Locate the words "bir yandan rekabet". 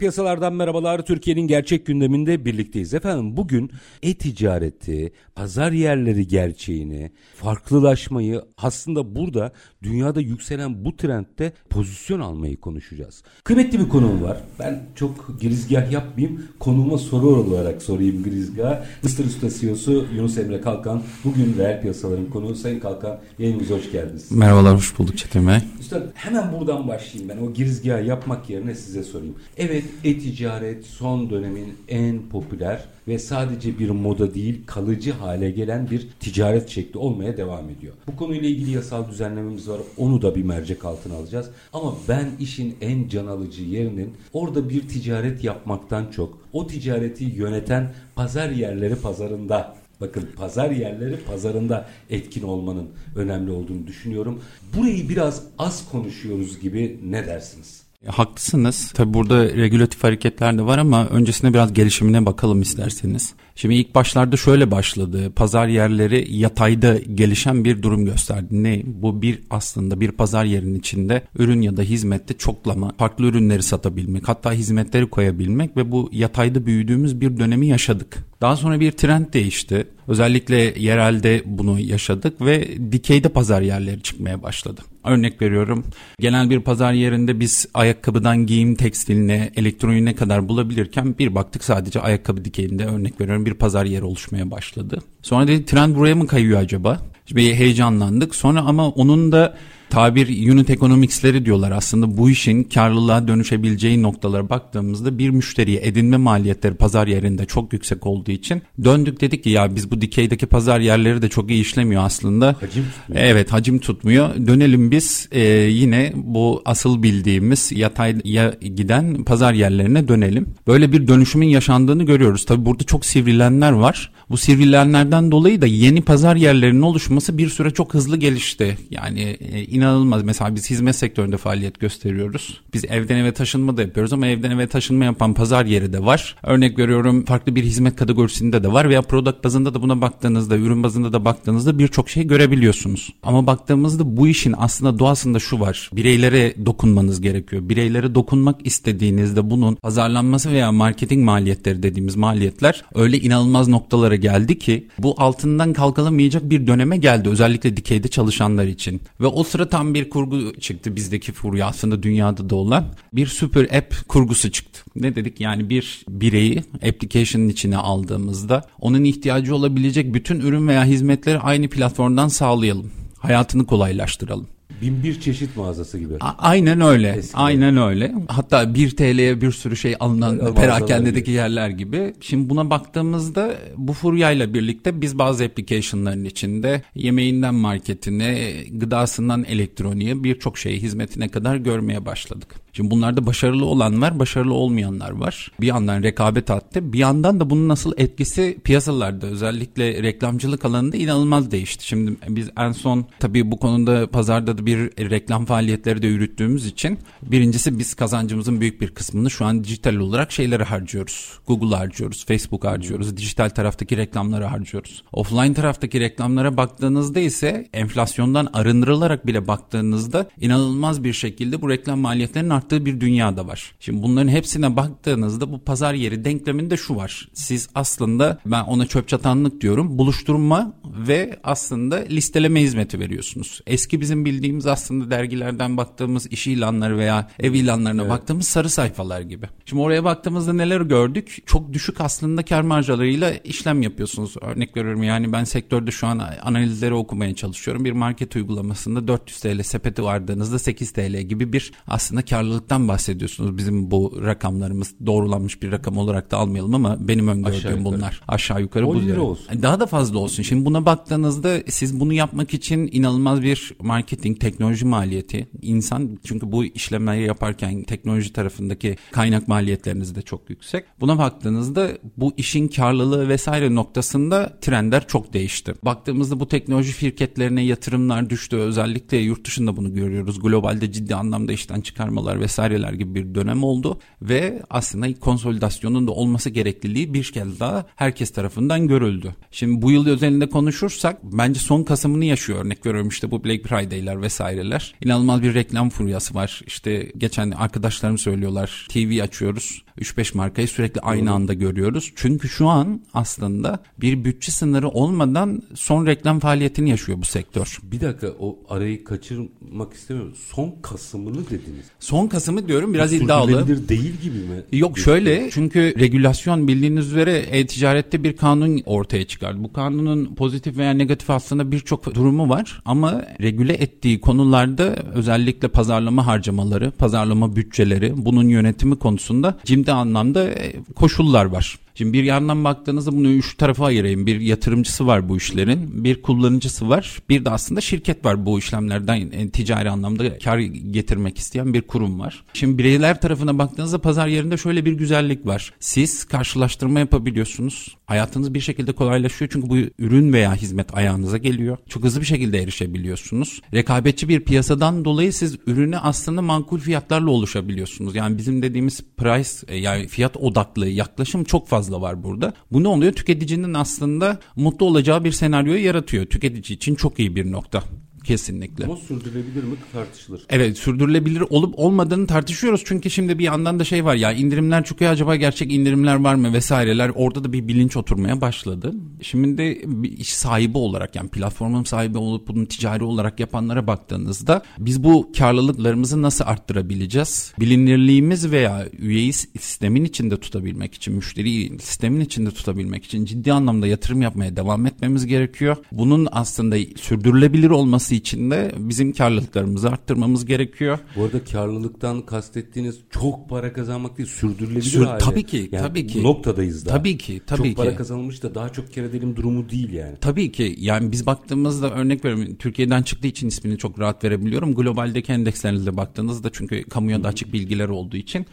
195.60-196.50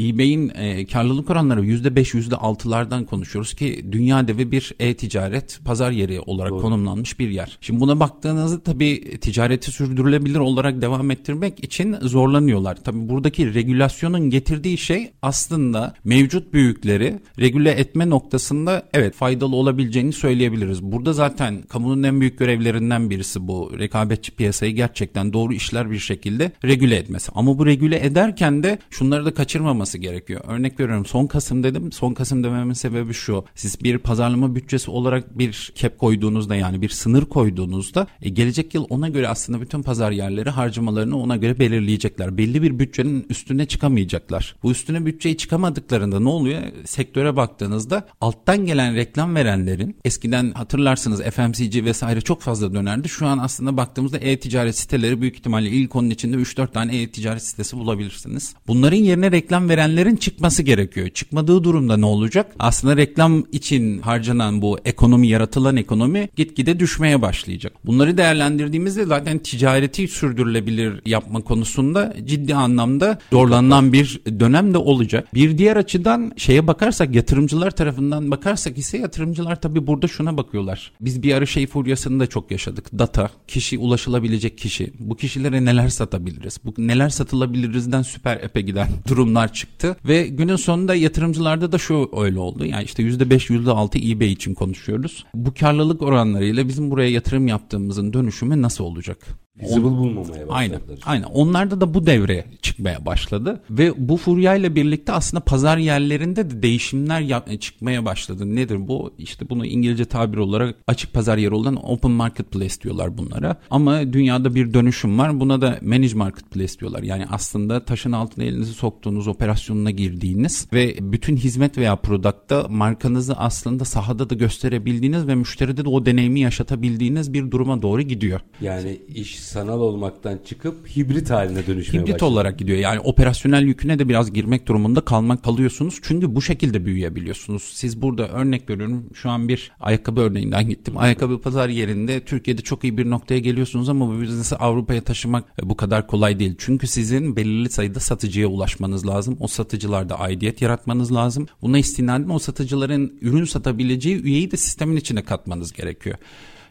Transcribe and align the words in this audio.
eBay'in 0.00 0.52
e, 0.54 0.86
karlılık 0.86 1.30
oranları 1.30 1.60
%5 1.64 2.30
%6'lardan 2.30 3.06
konuşuyoruz 3.06 3.54
ki 3.54 3.84
dünya 3.92 4.28
devi 4.28 4.52
bir 4.52 4.74
e-ticaret 4.80 5.60
pazar 5.64 5.90
yeri 5.90 6.20
olarak 6.20 6.50
Doğru. 6.50 6.60
konumlanmış 6.60 7.18
bir 7.18 7.30
yer. 7.30 7.58
Şimdi 7.60 7.80
buna 7.80 8.00
baktığınızda 8.00 8.62
tabii 8.62 9.18
ticareti 9.18 9.72
sürdürülebilir 9.72 10.38
olarak 10.38 10.82
devam 10.82 11.10
ettirmek 11.10 11.64
için 11.64 11.96
zorlanıyorlar. 12.02 12.76
Tabii 12.84 13.08
buradaki 13.08 13.54
regülasyonun 13.54 14.30
getirdiği 14.30 14.78
şey 14.78 15.10
aslında 15.22 15.94
mevcut 16.04 16.52
büyükleri 16.52 17.20
regüle 17.38 17.70
etme 17.70 18.10
noktasında 18.10 18.82
evet 18.94 19.14
faydalı 19.14 19.56
olabileceğini 19.56 20.12
söyleyebiliriz. 20.12 20.82
Burada 20.82 21.12
zaten 21.12 21.62
kamunun 21.62 22.02
en 22.02 22.20
büyük 22.20 22.38
görevlerinden 22.38 23.10
birisi 23.10 23.48
bu 23.48 23.72
rekabetçi 23.78 24.32
piyasayı 24.32 24.74
gerçekten 24.74 25.32
doğru 25.32 25.52
işler 25.52 25.90
bir 25.90 25.98
şekilde 25.98 26.52
regüle 26.64 26.96
etmesi. 26.96 27.32
Ama 27.34 27.58
bu 27.58 27.66
regüle 27.66 28.06
ederken 28.06 28.62
de 28.62 28.78
şunları 28.90 29.24
da 29.24 29.34
kaçırmaması 29.82 29.98
gerekiyor. 29.98 30.40
Örnek 30.48 30.80
veriyorum 30.80 31.06
son 31.06 31.26
Kasım 31.26 31.62
dedim. 31.62 31.92
Son 31.92 32.14
Kasım 32.14 32.44
dememin 32.44 32.74
sebebi 32.74 33.14
şu. 33.14 33.44
Siz 33.54 33.80
bir 33.84 33.98
pazarlama 33.98 34.54
bütçesi 34.54 34.90
olarak 34.90 35.38
bir 35.38 35.72
cap 35.74 35.98
koyduğunuzda 35.98 36.54
yani 36.54 36.82
bir 36.82 36.88
sınır 36.88 37.24
koyduğunuzda 37.24 38.06
e, 38.22 38.28
gelecek 38.28 38.74
yıl 38.74 38.86
ona 38.90 39.08
göre 39.08 39.28
aslında 39.28 39.60
bütün 39.60 39.82
pazar 39.82 40.10
yerleri 40.10 40.50
harcamalarını 40.50 41.16
ona 41.16 41.36
göre 41.36 41.58
belirleyecekler. 41.58 42.38
Belli 42.38 42.62
bir 42.62 42.78
bütçenin 42.78 43.26
üstüne 43.30 43.66
çıkamayacaklar. 43.66 44.56
Bu 44.62 44.70
üstüne 44.70 45.06
bütçeyi 45.06 45.36
çıkamadıklarında 45.36 46.20
ne 46.20 46.28
oluyor? 46.28 46.62
Sektöre 46.84 47.36
baktığınızda 47.36 48.06
alttan 48.20 48.66
gelen 48.66 48.94
reklam 48.94 49.34
verenlerin 49.34 49.96
eskiden 50.04 50.52
hatırlarsınız 50.52 51.22
FMCG 51.22 51.84
vesaire 51.84 52.20
çok 52.20 52.42
fazla 52.42 52.74
dönerdi. 52.74 53.08
Şu 53.08 53.26
an 53.26 53.38
aslında 53.38 53.76
baktığımızda 53.76 54.18
e-ticaret 54.18 54.76
siteleri 54.76 55.20
büyük 55.20 55.36
ihtimalle 55.36 55.70
ilk 55.70 55.96
onun 55.96 56.10
içinde 56.10 56.36
3-4 56.36 56.72
tane 56.72 57.02
e-ticaret 57.02 57.42
sitesi 57.42 57.76
bulabilirsiniz. 57.76 58.54
Bunların 58.66 58.96
yerine 58.96 59.32
reklam 59.32 59.68
verenlerin 59.72 60.16
çıkması 60.16 60.62
gerekiyor. 60.62 61.08
Çıkmadığı 61.08 61.64
durumda 61.64 61.96
ne 61.96 62.06
olacak? 62.06 62.54
Aslında 62.58 62.96
reklam 62.96 63.44
için 63.52 63.98
harcanan 63.98 64.62
bu 64.62 64.78
ekonomi, 64.84 65.28
yaratılan 65.28 65.76
ekonomi 65.76 66.28
gitgide 66.36 66.80
düşmeye 66.80 67.22
başlayacak. 67.22 67.72
Bunları 67.84 68.16
değerlendirdiğimizde 68.16 69.04
zaten 69.04 69.38
ticareti 69.38 70.08
sürdürülebilir 70.08 71.00
yapma 71.06 71.40
konusunda 71.40 72.14
ciddi 72.24 72.54
anlamda 72.54 73.18
zorlanılan 73.32 73.92
bir 73.92 74.20
dönem 74.40 74.74
de 74.74 74.78
olacak. 74.78 75.34
Bir 75.34 75.58
diğer 75.58 75.76
açıdan 75.76 76.32
şeye 76.36 76.66
bakarsak 76.66 77.14
yatırımcılar 77.14 77.70
tarafından 77.70 78.30
bakarsak 78.30 78.78
ise 78.78 78.98
yatırımcılar 78.98 79.60
tabii 79.60 79.86
burada 79.86 80.08
şuna 80.08 80.36
bakıyorlar. 80.36 80.92
Biz 81.00 81.22
bir 81.22 81.34
ara 81.34 81.46
şey 81.46 81.66
furyasını 81.66 82.20
da 82.20 82.26
çok 82.26 82.50
yaşadık. 82.50 82.98
Data, 82.98 83.30
kişi 83.48 83.78
ulaşılabilecek 83.78 84.58
kişi. 84.58 84.92
Bu 84.98 85.16
kişilere 85.16 85.64
neler 85.64 85.88
satabiliriz? 85.88 86.58
Bu 86.64 86.74
neler 86.78 87.08
satılabilirizden 87.08 88.02
süper 88.02 88.36
epe 88.36 88.60
giden 88.60 88.88
durumlar 89.08 89.52
çıktı. 89.62 89.96
Ve 90.04 90.26
günün 90.26 90.56
sonunda 90.56 90.94
yatırımcılarda 90.94 91.72
da 91.72 91.78
şu 91.78 92.10
öyle 92.16 92.38
oldu. 92.38 92.64
Yani 92.64 92.84
işte 92.84 93.02
%5, 93.02 93.50
%6 93.50 94.12
eBay 94.12 94.32
için 94.32 94.54
konuşuyoruz. 94.54 95.24
Bu 95.34 95.54
karlılık 95.54 96.02
oranlarıyla 96.02 96.68
bizim 96.68 96.90
buraya 96.90 97.10
yatırım 97.10 97.48
yaptığımızın 97.48 98.12
dönüşümü 98.12 98.62
nasıl 98.62 98.84
olacak? 98.84 99.18
Visible 99.60 99.84
bulmamaya 99.84 100.24
başladılar. 100.26 100.46
Aynen. 100.48 100.80
Aynen. 101.04 101.24
Onlarda 101.24 101.80
da 101.80 101.94
bu 101.94 102.06
devre 102.06 102.44
çıkmaya 102.62 103.06
başladı 103.06 103.62
ve 103.70 103.92
bu 104.08 104.16
furyayla 104.16 104.74
birlikte 104.74 105.12
aslında 105.12 105.44
pazar 105.44 105.78
yerlerinde 105.78 106.50
de 106.50 106.62
değişimler 106.62 107.20
yap- 107.20 107.60
çıkmaya 107.60 108.04
başladı. 108.04 108.56
Nedir 108.56 108.88
bu? 108.88 109.14
İşte 109.18 109.50
bunu 109.50 109.66
İngilizce 109.66 110.04
tabir 110.04 110.36
olarak 110.38 110.74
açık 110.86 111.12
pazar 111.12 111.38
yeri 111.38 111.54
olan 111.54 111.90
open 111.90 112.10
marketplace 112.10 112.74
diyorlar 112.82 113.18
bunlara. 113.18 113.56
Ama 113.70 114.12
dünyada 114.12 114.54
bir 114.54 114.74
dönüşüm 114.74 115.18
var. 115.18 115.40
Buna 115.40 115.60
da 115.60 115.78
managed 115.82 116.16
marketplace 116.16 116.78
diyorlar. 116.80 117.02
Yani 117.02 117.26
aslında 117.30 117.84
taşın 117.84 118.12
altına 118.12 118.44
elinizi 118.44 118.72
soktuğunuz 118.72 119.28
operasyonuna 119.28 119.90
girdiğiniz 119.90 120.66
ve 120.72 120.96
bütün 121.00 121.36
hizmet 121.36 121.78
veya 121.78 121.96
product'ta 121.96 122.66
markanızı 122.68 123.34
aslında 123.34 123.84
sahada 123.84 124.30
da 124.30 124.34
gösterebildiğiniz 124.34 125.26
ve 125.26 125.34
müşteride 125.34 125.84
de 125.84 125.88
o 125.88 126.06
deneyimi 126.06 126.40
yaşatabildiğiniz 126.40 127.32
bir 127.32 127.50
duruma 127.50 127.82
doğru 127.82 128.02
gidiyor. 128.02 128.40
Yani 128.60 129.00
iş 129.08 129.41
sanal 129.42 129.80
olmaktan 129.80 130.38
çıkıp 130.46 130.88
hibrit 130.96 131.30
haline 131.30 131.66
dönüşmeye 131.66 131.98
Hibrit 131.98 132.14
başladı. 132.14 132.30
olarak 132.30 132.58
gidiyor. 132.58 132.78
Yani 132.78 133.00
operasyonel 133.00 133.62
yüküne 133.62 133.98
de 133.98 134.08
biraz 134.08 134.32
girmek 134.32 134.68
durumunda 134.68 135.00
kalmak 135.00 135.44
kalıyorsunuz. 135.44 135.98
Çünkü 136.02 136.34
bu 136.34 136.42
şekilde 136.42 136.86
büyüyebiliyorsunuz. 136.86 137.62
Siz 137.62 138.02
burada 138.02 138.28
örnek 138.28 138.70
veriyorum. 138.70 139.06
Şu 139.14 139.30
an 139.30 139.48
bir 139.48 139.72
ayakkabı 139.80 140.20
örneğinden 140.20 140.68
gittim. 140.68 140.94
Ayakkabı 140.96 141.40
pazar 141.40 141.68
yerinde 141.68 142.24
Türkiye'de 142.24 142.62
çok 142.62 142.84
iyi 142.84 142.98
bir 142.98 143.10
noktaya 143.10 143.38
geliyorsunuz 143.38 143.88
ama 143.88 144.08
bu 144.08 144.20
biznesi 144.20 144.56
Avrupa'ya 144.56 145.00
taşımak 145.04 145.44
e, 145.62 145.68
bu 145.68 145.76
kadar 145.76 146.06
kolay 146.06 146.38
değil. 146.38 146.54
Çünkü 146.58 146.86
sizin 146.86 147.36
belirli 147.36 147.70
sayıda 147.70 148.00
satıcıya 148.00 148.46
ulaşmanız 148.46 149.06
lazım. 149.06 149.36
O 149.40 149.46
satıcılarda 149.46 150.20
aidiyet 150.20 150.62
yaratmanız 150.62 151.12
lazım. 151.14 151.46
Buna 151.62 151.78
istinaden 151.78 152.28
o 152.28 152.38
satıcıların 152.38 153.12
ürün 153.20 153.44
satabileceği 153.44 154.22
üyeyi 154.22 154.50
de 154.50 154.56
sistemin 154.56 154.96
içine 154.96 155.22
katmanız 155.22 155.72
gerekiyor. 155.72 156.16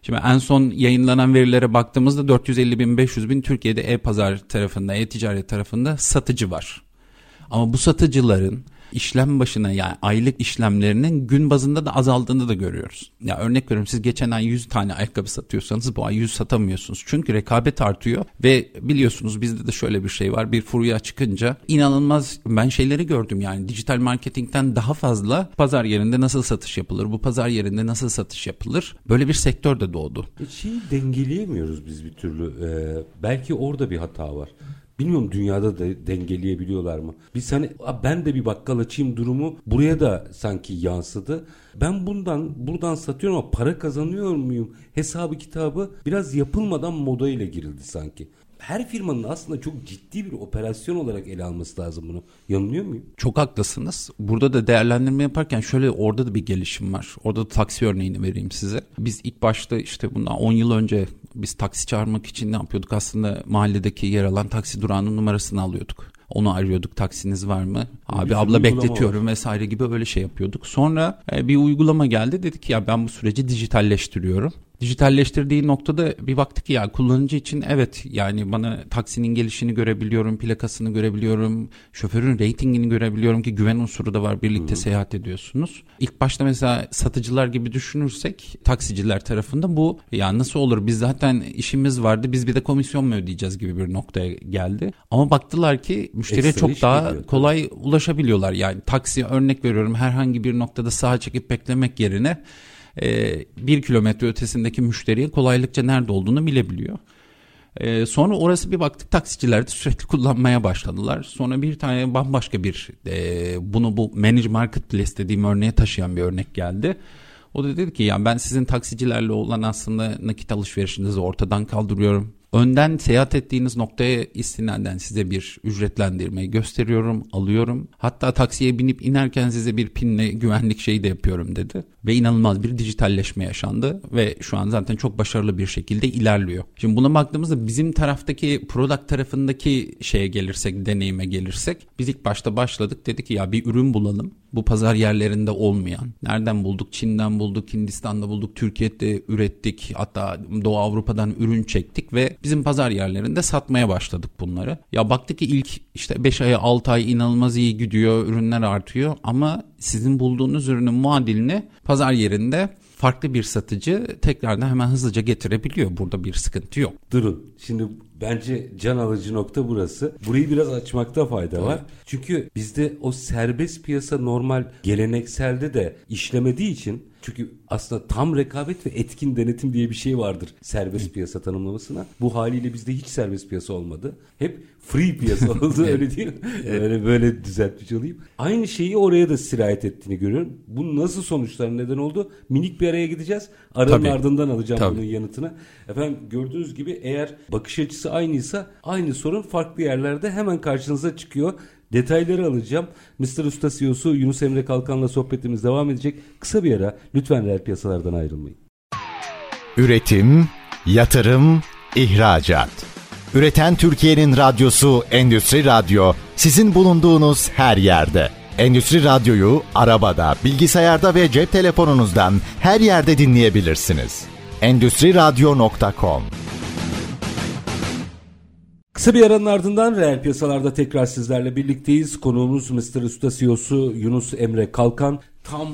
Şimdi 0.02 0.20
en 0.26 0.38
son 0.38 0.72
yayınlanan 0.76 1.34
verilere 1.34 1.74
baktığımızda 1.74 2.28
450 2.28 2.80
bin 2.80 2.98
500 2.98 3.30
bin 3.30 3.42
Türkiye'de 3.42 3.82
e-pazar 3.82 4.38
tarafında, 4.38 4.96
e-ticaret 4.96 5.50
tarafında 5.50 5.98
satıcı 5.98 6.52
var. 6.52 6.82
Ama 7.52 7.74
bu 7.74 7.78
satıcıların 7.78 8.64
işlem 8.94 9.40
başına 9.40 9.72
yani 9.72 9.96
aylık 10.02 10.42
işlemlerinin 10.42 11.28
gün 11.28 11.50
bazında 11.50 11.86
da 11.86 11.96
azaldığını 11.96 12.48
da 12.48 12.54
görüyoruz. 12.54 13.12
Ya 13.22 13.38
örnek 13.38 13.66
veriyorum 13.66 13.88
siz 13.88 14.02
geçen 14.02 14.32
ay 14.32 14.46
100 14.46 14.68
tane 14.68 14.94
ayakkabı 14.94 15.32
satıyorsanız 15.32 15.96
bu 15.96 16.06
ay 16.06 16.16
100 16.16 16.34
satamıyorsunuz. 16.34 17.04
Çünkü 17.06 17.34
rekabet 17.34 17.82
artıyor 17.82 18.26
ve 18.44 18.70
biliyorsunuz 18.82 19.42
bizde 19.42 19.68
de 19.68 19.72
şöyle 19.72 20.04
bir 20.04 20.10
şey 20.10 20.34
var. 20.34 20.52
Bir 20.52 20.62
furya 20.62 21.00
çıkınca 21.00 21.58
inanılmaz 21.68 22.40
ben 22.46 22.70
şeyleri 22.70 23.06
gördüm 23.06 23.42
yani 23.42 23.68
dijital 23.68 23.98
marketingten 23.98 24.76
daha 24.76 24.94
fazla 24.94 25.50
pazar 25.58 25.86
yerinde 25.86 26.22
nasıl 26.22 26.42
satış 26.42 26.78
yapılır? 26.78 27.12
Bu 27.12 27.22
pazar 27.22 27.48
yerinde 27.48 27.86
nasıl 27.86 28.10
satış 28.10 28.48
yapılır? 28.48 28.96
Böyle 29.10 29.28
bir 29.28 29.34
sektör 29.34 29.80
de 29.80 29.94
doğdu. 29.94 30.26
E 30.40 30.46
şeyi 30.46 30.82
dengeleyemiyoruz 30.92 31.86
biz 31.86 32.06
bir 32.06 32.14
türlü. 32.14 32.52
Ee, 32.66 33.04
belki 33.24 33.54
orada 33.54 33.90
bir 33.90 33.98
hata 33.98 34.36
var. 34.36 34.50
Bilmiyorum 35.00 35.32
dünyada 35.32 35.80
da 35.80 36.08
dengeleyebiliyorlar 36.08 37.00
mı? 37.00 37.16
Biz 37.36 37.52
hani 37.52 37.70
"Aa, 37.80 38.04
ben 38.04 38.26
de 38.26 38.36
bir 38.36 38.46
bakkal 38.46 38.80
açayım 38.80 39.18
durumu 39.18 39.56
buraya 39.66 40.00
da 40.00 40.28
sanki 40.34 40.74
yansıdı. 40.74 41.46
Ben 41.82 42.08
bundan 42.08 42.68
buradan 42.68 42.96
satıyorum 42.96 43.40
ama 43.40 43.52
para 43.52 43.80
kazanıyor 43.80 44.36
muyum? 44.36 44.72
Hesabı 44.94 45.38
kitabı 45.38 45.92
biraz 46.06 46.36
yapılmadan 46.36 46.94
moda 46.94 47.30
ile 47.30 47.46
girildi 47.46 47.84
sanki. 47.84 48.28
Her 48.58 48.88
firmanın 48.88 49.24
aslında 49.24 49.62
çok 49.62 49.86
ciddi 49.88 50.26
bir 50.26 50.32
operasyon 50.32 50.96
olarak 50.96 51.28
ele 51.28 51.44
alması 51.44 51.82
lazım 51.82 52.10
bunu. 52.10 52.24
Yanılıyor 52.50 52.86
muyum? 52.86 53.06
Çok 53.18 53.38
haklısınız. 53.38 54.10
Burada 54.20 54.54
da 54.54 54.68
değerlendirme 54.68 55.24
yaparken 55.24 55.60
şöyle 55.60 55.90
orada 55.92 56.28
da 56.28 56.36
bir 56.36 56.46
gelişim 56.46 56.94
var. 56.94 57.16
Orada 57.24 57.40
da 57.40 57.48
taksi 57.48 57.86
örneğini 57.86 58.22
vereyim 58.22 58.52
size. 58.52 58.82
Biz 59.00 59.22
ilk 59.24 59.42
başta 59.42 59.78
işte 59.78 60.16
bundan 60.16 60.34
10 60.38 60.52
yıl 60.52 60.72
önce 60.72 61.06
biz 61.36 61.54
taksi 61.54 61.86
çağırmak 61.86 62.26
için 62.26 62.52
ne 62.52 62.56
yapıyorduk? 62.56 62.94
Aslında 62.94 63.44
mahalledeki 63.46 64.06
yer 64.06 64.24
alan 64.24 64.48
taksi 64.48 64.82
durağının 64.82 65.18
numarasını 65.18 65.62
alıyorduk. 65.62 66.12
Onu 66.30 66.54
arıyorduk 66.54 66.96
taksiniz 66.96 67.48
var 67.48 67.64
mı? 67.64 67.88
Abi 68.08 68.30
sürü 68.30 68.36
abla 68.36 68.64
bekletiyorum 68.64 69.28
vesaire 69.28 69.66
gibi 69.66 69.84
öyle 69.84 70.06
şey 70.06 70.24
yapıyorduk. 70.24 70.68
Sonra 70.68 71.22
e, 71.32 71.48
bir 71.48 71.56
uygulama 71.56 72.06
geldi 72.06 72.44
dedik 72.44 72.62
ki 72.62 72.72
ya 72.72 72.88
ben 72.88 73.06
bu 73.06 73.10
süreci 73.10 73.48
dijitalleştiriyorum. 73.48 74.54
Dijitalleştirdiği 74.82 75.68
noktada 75.68 76.16
bir 76.28 76.38
baktık 76.38 76.66
ki 76.66 76.74
ya 76.74 76.92
kullanıcı 76.92 77.38
için 77.38 77.64
evet 77.70 78.06
yani 78.06 78.52
bana 78.52 78.84
taksinin 78.90 79.28
gelişini 79.28 79.74
görebiliyorum, 79.74 80.38
plakasını 80.38 80.94
görebiliyorum, 80.94 81.70
şoförün 81.94 82.40
reytingini 82.40 82.90
görebiliyorum 82.90 83.42
ki 83.42 83.56
güven 83.56 83.76
unsuru 83.76 84.14
da 84.14 84.22
var 84.22 84.42
birlikte 84.42 84.76
seyahat 84.76 85.16
ediyorsunuz. 85.16 85.84
İlk 86.00 86.22
başta 86.22 86.44
mesela 86.44 86.88
satıcılar 86.92 87.48
gibi 87.48 87.72
düşünürsek 87.72 88.56
taksiciler 88.64 89.26
tarafında 89.26 89.78
bu 89.78 90.00
ya 90.12 90.38
nasıl 90.38 90.60
olur 90.60 90.88
biz 90.88 91.00
zaten 91.00 91.42
işimiz 91.42 92.04
vardı 92.04 92.32
biz 92.32 92.48
bir 92.48 92.56
de 92.56 92.64
komisyon 92.64 93.06
mu 93.06 93.16
ödeyeceğiz 93.16 93.58
gibi 93.58 93.78
bir 93.78 93.94
noktaya 93.94 94.34
geldi. 94.34 94.94
Ama 95.12 95.30
baktılar 95.30 95.82
ki 95.82 96.12
müşteriye 96.14 96.50
Ekstra 96.50 96.68
çok 96.68 96.82
daha 96.82 97.10
tabii. 97.10 97.24
kolay 97.24 97.70
ulaşabiliyorlar. 97.72 98.54
Yani 98.54 98.82
taksi 98.86 99.26
örnek 99.26 99.66
veriyorum 99.66 99.96
herhangi 99.96 100.44
bir 100.44 100.60
noktada 100.60 100.92
sağa 100.92 101.18
çekip 101.18 101.50
beklemek 101.50 102.00
yerine 102.00 102.44
e, 103.02 103.40
bir 103.58 103.82
kilometre 103.82 104.28
ötesindeki 104.28 104.82
müşteriye 104.82 105.32
kolaylıkça 105.32 105.84
nerede 105.84 106.12
olduğunu 106.12 106.46
bilebiliyor. 106.46 106.98
E, 107.78 108.06
sonra 108.06 108.38
orası 108.38 108.72
bir 108.72 108.80
baktık 108.80 109.12
taksiciler 109.12 109.68
de 109.68 109.72
sürekli 109.72 110.06
kullanmaya 110.06 110.64
başladılar. 110.64 111.24
Sonra 111.24 111.62
bir 111.62 111.80
tane 111.80 112.14
bambaşka 112.14 112.64
bir 112.64 112.90
e, 113.08 113.56
bunu 113.74 113.98
bu 113.98 114.12
Manage 114.16 114.50
Marketplace 114.50 115.18
dediğim 115.18 115.44
örneğe 115.44 115.72
taşıyan 115.72 116.16
bir 116.16 116.22
örnek 116.22 116.54
geldi. 116.54 116.98
O 117.54 117.64
da 117.64 117.78
dedi 117.78 117.94
ki 117.94 118.04
ya 118.04 118.26
ben 118.26 118.38
sizin 118.38 118.66
taksicilerle 118.66 119.32
olan 119.32 119.62
aslında 119.62 120.18
nakit 120.22 120.52
alışverişinizi 120.52 121.20
ortadan 121.20 121.66
kaldırıyorum. 121.66 122.34
Önden 122.54 122.98
seyahat 122.98 123.36
ettiğiniz 123.36 123.78
noktaya 123.78 124.26
istinaden 124.34 124.98
size 124.98 125.32
bir 125.32 125.58
ücretlendirmeyi 125.64 126.52
gösteriyorum, 126.52 127.24
alıyorum. 127.32 127.88
Hatta 127.98 128.32
taksiye 128.34 128.80
binip 128.80 129.06
inerken 129.06 129.50
size 129.50 129.78
bir 129.78 129.90
pinle 129.90 130.28
güvenlik 130.28 130.80
şeyi 130.80 131.04
de 131.04 131.08
yapıyorum 131.08 131.56
dedi. 131.56 131.84
Ve 132.06 132.16
inanılmaz 132.16 132.64
bir 132.64 132.78
dijitalleşme 132.78 133.44
yaşandı 133.44 134.02
ve 134.12 134.36
şu 134.42 134.58
an 134.58 134.70
zaten 134.70 134.96
çok 134.96 135.18
başarılı 135.18 135.58
bir 135.58 135.68
şekilde 135.68 136.08
ilerliyor. 136.08 136.64
Şimdi 136.76 136.96
buna 136.96 137.14
baktığımızda 137.14 137.68
bizim 137.68 137.92
taraftaki 137.92 138.66
product 138.70 139.08
tarafındaki 139.08 139.96
şeye 140.02 140.28
gelirsek, 140.28 140.86
deneyime 140.86 141.26
gelirsek 141.26 141.88
biz 142.00 142.10
ilk 142.10 142.26
başta 142.26 142.56
başladık 142.56 143.08
dedik 143.08 143.26
ki 143.26 143.34
ya 143.34 143.52
bir 143.52 143.66
ürün 143.66 143.94
bulalım. 143.94 144.32
Bu 144.54 144.66
pazar 144.66 144.96
yerlerinde 144.96 145.52
olmayan. 145.52 146.14
Nereden 146.24 146.64
bulduk? 146.64 146.94
Çin'den 146.94 147.40
bulduk, 147.40 147.74
Hindistan'da 147.74 148.30
bulduk, 148.30 148.56
Türkiye'de 148.56 149.24
ürettik. 149.28 149.94
Hatta 149.96 150.38
Doğu 150.64 150.78
Avrupa'dan 150.78 151.36
ürün 151.40 151.64
çektik 151.64 152.14
ve 152.14 152.38
bizim 152.44 152.64
pazar 152.64 152.92
yerlerinde 152.92 153.42
satmaya 153.42 153.90
başladık 153.90 154.32
bunları. 154.40 154.78
Ya 154.92 155.10
baktık 155.10 155.38
ki 155.38 155.46
ilk 155.46 155.82
işte 155.94 156.24
5 156.24 156.42
aya 156.42 156.60
6 156.60 156.92
ay 156.92 157.12
inanılmaz 157.12 157.58
iyi 157.58 157.78
gidiyor, 157.78 158.28
ürünler 158.28 158.62
artıyor 158.62 159.16
ama 159.24 159.64
sizin 159.80 160.20
bulduğunuz 160.20 160.68
ürünün 160.68 160.94
muadilini 160.94 161.64
pazar 161.84 162.12
yerinde 162.12 162.70
farklı 163.02 163.34
bir 163.34 163.44
satıcı 163.44 164.08
tekrardan 164.22 164.70
hemen 164.70 164.88
hızlıca 164.88 165.22
getirebiliyor. 165.22 165.98
Burada 165.98 166.24
bir 166.24 166.34
sıkıntı 166.34 166.80
yok. 166.80 166.94
Durun. 167.12 167.54
Şimdi 167.58 167.84
bence 168.22 168.72
can 168.78 168.98
alıcı 168.98 169.34
nokta 169.34 169.68
burası. 169.68 170.16
Burayı 170.28 170.52
biraz 170.52 170.70
açmakta 170.74 171.26
fayda 171.26 171.64
var. 171.64 171.80
Çünkü 172.06 172.50
bizde 172.56 172.94
o 173.02 173.12
serbest 173.12 173.84
piyasa 173.84 174.18
normal 174.18 174.66
gelenekselde 174.84 175.74
de 175.74 175.96
işlemediği 176.10 176.72
için 176.72 177.11
çünkü 177.22 177.52
aslında 177.68 178.08
tam 178.08 178.36
rekabet 178.38 178.86
ve 178.86 178.90
etkin 178.90 179.36
denetim 179.36 179.74
diye 179.74 179.90
bir 179.90 179.96
şey 179.96 180.18
vardır 180.18 180.50
serbest 180.62 181.14
piyasa 181.14 181.42
tanımlamasına. 181.42 182.06
Bu 182.22 182.36
haliyle 182.36 182.74
bizde 182.74 182.94
hiç 182.94 183.08
serbest 183.08 183.50
piyasa 183.50 183.74
olmadı. 183.74 184.16
Hep 184.40 184.60
free 184.80 185.18
piyasa 185.18 185.52
oldu 185.52 185.84
öyle 185.86 186.16
değil 186.16 186.28
mi? 186.28 186.34
Öyle 186.68 187.06
böyle 187.06 187.44
düzeltmiş 187.44 187.92
olayım. 187.92 188.18
Aynı 188.38 188.68
şeyi 188.68 188.98
oraya 188.98 189.30
da 189.30 189.38
sirayet 189.38 189.86
ettiğini 189.86 190.18
görüyorum. 190.20 190.54
Bu 190.68 190.96
nasıl 190.96 191.22
sonuçlar 191.22 191.78
neden 191.78 191.98
oldu? 191.98 192.32
Minik 192.50 192.82
bir 192.82 192.88
araya 192.88 193.08
gideceğiz. 193.08 193.50
Aranın 193.76 193.92
Tabii. 193.98 194.12
ardından 194.12 194.50
alacağım 194.50 194.80
Tabii. 194.80 194.98
bunun 194.98 195.06
yanıtını. 195.06 195.54
Efendim 195.90 196.18
gördüğünüz 196.30 196.76
gibi 196.76 197.00
eğer 197.04 197.36
bakış 197.52 197.80
açısı 197.80 198.12
aynıysa 198.12 198.72
aynı 198.84 199.14
sorun 199.14 199.42
farklı 199.42 199.84
yerlerde 199.84 200.32
hemen 200.32 200.62
karşınıza 200.62 201.16
çıkıyor. 201.18 201.54
Detayları 201.94 202.48
alacağım. 202.48 202.88
Mr. 203.20 203.46
Usta 203.46 203.70
CEO'su 203.70 204.16
Yunus 204.16 204.42
Emre 204.42 204.66
Kalkan'la 204.66 205.08
sohbetimiz 205.08 205.64
devam 205.64 205.90
edecek. 205.90 206.20
Kısa 206.40 206.64
bir 206.64 206.76
ara 206.76 206.98
lütfen 207.16 207.46
reel 207.46 207.64
piyasalardan 207.64 208.14
ayrılmayın. 208.14 208.58
Üretim, 209.78 210.50
yatırım, 210.86 211.62
ihracat. 211.96 212.70
Üreten 213.34 213.76
Türkiye'nin 213.76 214.38
radyosu 214.38 215.04
Endüstri 215.12 215.66
Radyo 215.66 216.14
sizin 216.36 216.76
bulunduğunuz 216.76 217.50
her 217.50 217.78
yerde. 217.78 218.30
Endüstri 218.58 219.04
Radyo'yu 219.04 219.64
arabada, 219.76 220.36
bilgisayarda 220.46 221.16
ve 221.16 221.32
cep 221.32 221.52
telefonunuzdan 221.52 222.34
her 222.60 222.82
yerde 222.82 223.18
dinleyebilirsiniz. 223.18 224.26
Endüstri 224.62 225.16
Radyo.com 225.16 226.24
Kısa 229.02 229.14
bir 229.14 229.22
aranın 229.22 229.46
ardından 229.46 229.96
reel 229.96 230.22
piyasalarda 230.22 230.74
tekrar 230.74 231.06
sizlerle 231.06 231.56
birlikteyiz. 231.56 232.20
Konuğumuz 232.20 232.72
Mr. 232.72 233.02
Usta 233.02 233.32
CEO'su 233.32 233.94
Yunus 233.96 234.34
Emre 234.38 234.72
Kalkan. 234.72 235.20
Tam 235.44 235.68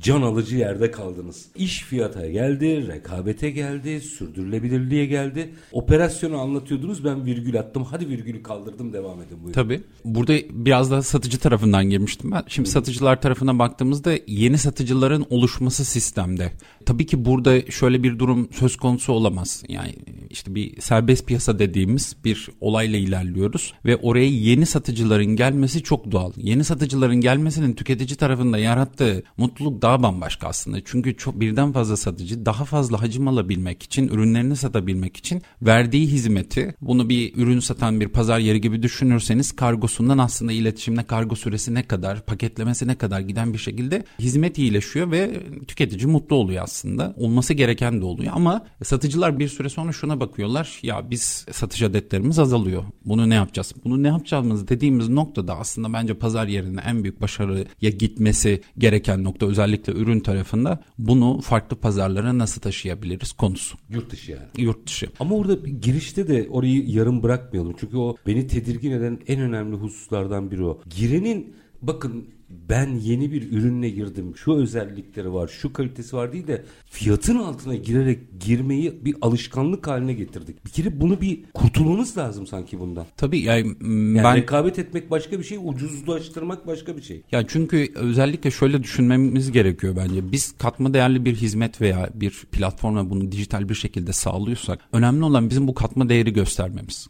can 0.00 0.22
alıcı 0.22 0.56
yerde 0.56 0.90
kaldınız. 0.90 1.46
İş 1.56 1.82
fiyata 1.82 2.28
geldi, 2.28 2.88
rekabete 2.88 3.50
geldi, 3.50 4.00
sürdürülebilirliğe 4.00 5.06
geldi. 5.06 5.54
Operasyonu 5.72 6.38
anlatıyordunuz 6.38 7.04
ben 7.04 7.26
virgül 7.26 7.58
attım. 7.58 7.84
Hadi 7.84 8.08
virgülü 8.08 8.42
kaldırdım 8.42 8.92
devam 8.92 9.22
edin 9.22 9.36
buyurun. 9.36 9.52
Tabii. 9.52 9.80
Burada 10.04 10.32
biraz 10.50 10.90
da 10.90 11.02
satıcı 11.02 11.38
tarafından 11.38 11.90
girmiştim 11.90 12.30
ben. 12.30 12.42
Şimdi 12.48 12.68
satıcılar 12.68 13.20
tarafına 13.20 13.58
baktığımızda 13.58 14.12
yeni 14.26 14.58
satıcıların 14.58 15.26
oluşması 15.30 15.84
sistemde. 15.84 16.52
Tabii 16.86 17.06
ki 17.06 17.24
burada 17.24 17.70
şöyle 17.70 18.02
bir 18.02 18.18
durum 18.18 18.48
söz 18.52 18.76
konusu 18.76 19.12
olamaz. 19.12 19.62
Yani 19.68 19.94
işte 20.30 20.54
bir 20.54 20.80
serbest 20.80 21.26
piyasa 21.26 21.58
dediğimiz 21.58 22.16
bir 22.24 22.48
olayla 22.60 22.98
ilerliyoruz 22.98 23.74
ve 23.84 23.96
oraya 23.96 24.28
yeni 24.28 24.66
satıcıların 24.66 25.36
gelmesi 25.36 25.82
çok 25.82 26.12
doğal. 26.12 26.32
Yeni 26.36 26.64
satıcıların 26.64 27.20
gelmesinin 27.20 27.72
tüketici 27.72 28.16
tarafında 28.16 28.58
yarattığı 28.58 29.22
mutluluk 29.36 29.82
daha 29.82 29.89
daha 29.90 30.02
bambaşka 30.02 30.48
aslında. 30.48 30.78
Çünkü 30.84 31.16
çok 31.16 31.40
birden 31.40 31.72
fazla 31.72 31.96
satıcı 31.96 32.46
daha 32.46 32.64
fazla 32.64 33.02
hacim 33.02 33.28
alabilmek 33.28 33.82
için, 33.82 34.08
ürünlerini 34.08 34.56
satabilmek 34.56 35.16
için 35.16 35.42
verdiği 35.62 36.06
hizmeti 36.06 36.74
bunu 36.80 37.08
bir 37.08 37.36
ürün 37.36 37.60
satan 37.60 38.00
bir 38.00 38.08
pazar 38.08 38.38
yeri 38.38 38.60
gibi 38.60 38.82
düşünürseniz 38.82 39.52
kargosundan 39.52 40.18
aslında 40.18 40.52
iletişimle 40.52 41.02
kargo 41.02 41.36
süresi 41.36 41.74
ne 41.74 41.82
kadar, 41.82 42.26
paketlemesi 42.26 42.88
ne 42.88 42.94
kadar 42.94 43.20
giden 43.20 43.52
bir 43.52 43.58
şekilde 43.58 44.04
hizmet 44.18 44.58
iyileşiyor 44.58 45.10
ve 45.10 45.42
tüketici 45.68 46.06
mutlu 46.06 46.36
oluyor 46.36 46.64
aslında. 46.64 47.14
Olması 47.16 47.54
gereken 47.54 48.00
de 48.00 48.04
oluyor 48.04 48.32
ama 48.34 48.66
satıcılar 48.84 49.38
bir 49.38 49.48
süre 49.48 49.68
sonra 49.68 49.92
şuna 49.92 50.20
bakıyorlar. 50.20 50.78
Ya 50.82 51.10
biz 51.10 51.46
satış 51.52 51.82
adetlerimiz 51.82 52.38
azalıyor. 52.38 52.84
Bunu 53.04 53.30
ne 53.30 53.34
yapacağız? 53.34 53.72
Bunu 53.84 54.02
ne 54.02 54.08
yapacağımız 54.08 54.68
dediğimiz 54.68 55.08
noktada 55.08 55.56
aslında 55.56 55.92
bence 55.92 56.14
pazar 56.14 56.46
yerine 56.46 56.80
en 56.80 57.02
büyük 57.02 57.20
başarıya 57.20 57.90
gitmesi 57.98 58.62
gereken 58.78 59.24
nokta 59.24 59.46
özellikle 59.46 59.79
ürün 59.88 60.20
tarafında 60.20 60.80
bunu 60.98 61.40
farklı 61.40 61.76
pazarlara 61.76 62.38
nasıl 62.38 62.60
taşıyabiliriz 62.60 63.32
konusu. 63.32 63.78
Yurt 63.88 64.10
dışı 64.10 64.32
yani. 64.32 64.46
Yurt 64.58 64.86
dışı. 64.86 65.08
Ama 65.20 65.36
orada 65.36 65.68
girişte 65.68 66.28
de 66.28 66.48
orayı 66.50 66.86
yarım 66.86 67.22
bırakmayalım. 67.22 67.74
Çünkü 67.80 67.96
o 67.96 68.16
beni 68.26 68.46
tedirgin 68.46 68.90
eden 68.90 69.18
en 69.26 69.40
önemli 69.40 69.76
hususlardan 69.76 70.50
biri 70.50 70.64
o. 70.64 70.80
Girenin 70.96 71.54
bakın 71.82 72.28
ben 72.50 72.94
yeni 72.94 73.32
bir 73.32 73.52
ürünle 73.52 73.90
girdim. 73.90 74.32
Şu 74.36 74.54
özellikleri 74.54 75.32
var, 75.32 75.48
şu 75.48 75.72
kalitesi 75.72 76.16
var 76.16 76.32
değil 76.32 76.46
de 76.46 76.64
fiyatın 76.86 77.36
altına 77.36 77.74
girerek 77.74 78.18
girmeyi 78.40 79.04
bir 79.04 79.14
alışkanlık 79.20 79.86
haline 79.86 80.12
getirdik. 80.12 80.64
Bir 80.66 80.70
kere 80.70 81.00
bunu 81.00 81.20
bir 81.20 81.40
kurtulmamız 81.54 82.18
lazım 82.18 82.46
sanki 82.46 82.80
bundan. 82.80 83.06
Tabii 83.16 83.38
yani, 83.38 83.66
Yani 83.80 84.24
ben 84.24 84.36
rekabet 84.36 84.78
etmek 84.78 85.10
başka 85.10 85.38
bir 85.38 85.44
şey, 85.44 85.58
ucuzlaştırmak 85.64 86.66
başka 86.66 86.96
bir 86.96 87.02
şey. 87.02 87.22
Ya 87.32 87.46
çünkü 87.48 87.92
özellikle 87.94 88.50
şöyle 88.50 88.82
düşünmemiz 88.82 89.52
gerekiyor 89.52 89.96
bence. 89.96 90.32
Biz 90.32 90.52
katma 90.58 90.94
değerli 90.94 91.24
bir 91.24 91.34
hizmet 91.34 91.80
veya 91.80 92.10
bir 92.14 92.30
platformla 92.52 93.10
bunu 93.10 93.32
dijital 93.32 93.68
bir 93.68 93.74
şekilde 93.74 94.12
sağlıyorsak 94.12 94.80
önemli 94.92 95.24
olan 95.24 95.50
bizim 95.50 95.68
bu 95.68 95.74
katma 95.74 96.08
değeri 96.08 96.32
göstermemiz. 96.32 97.08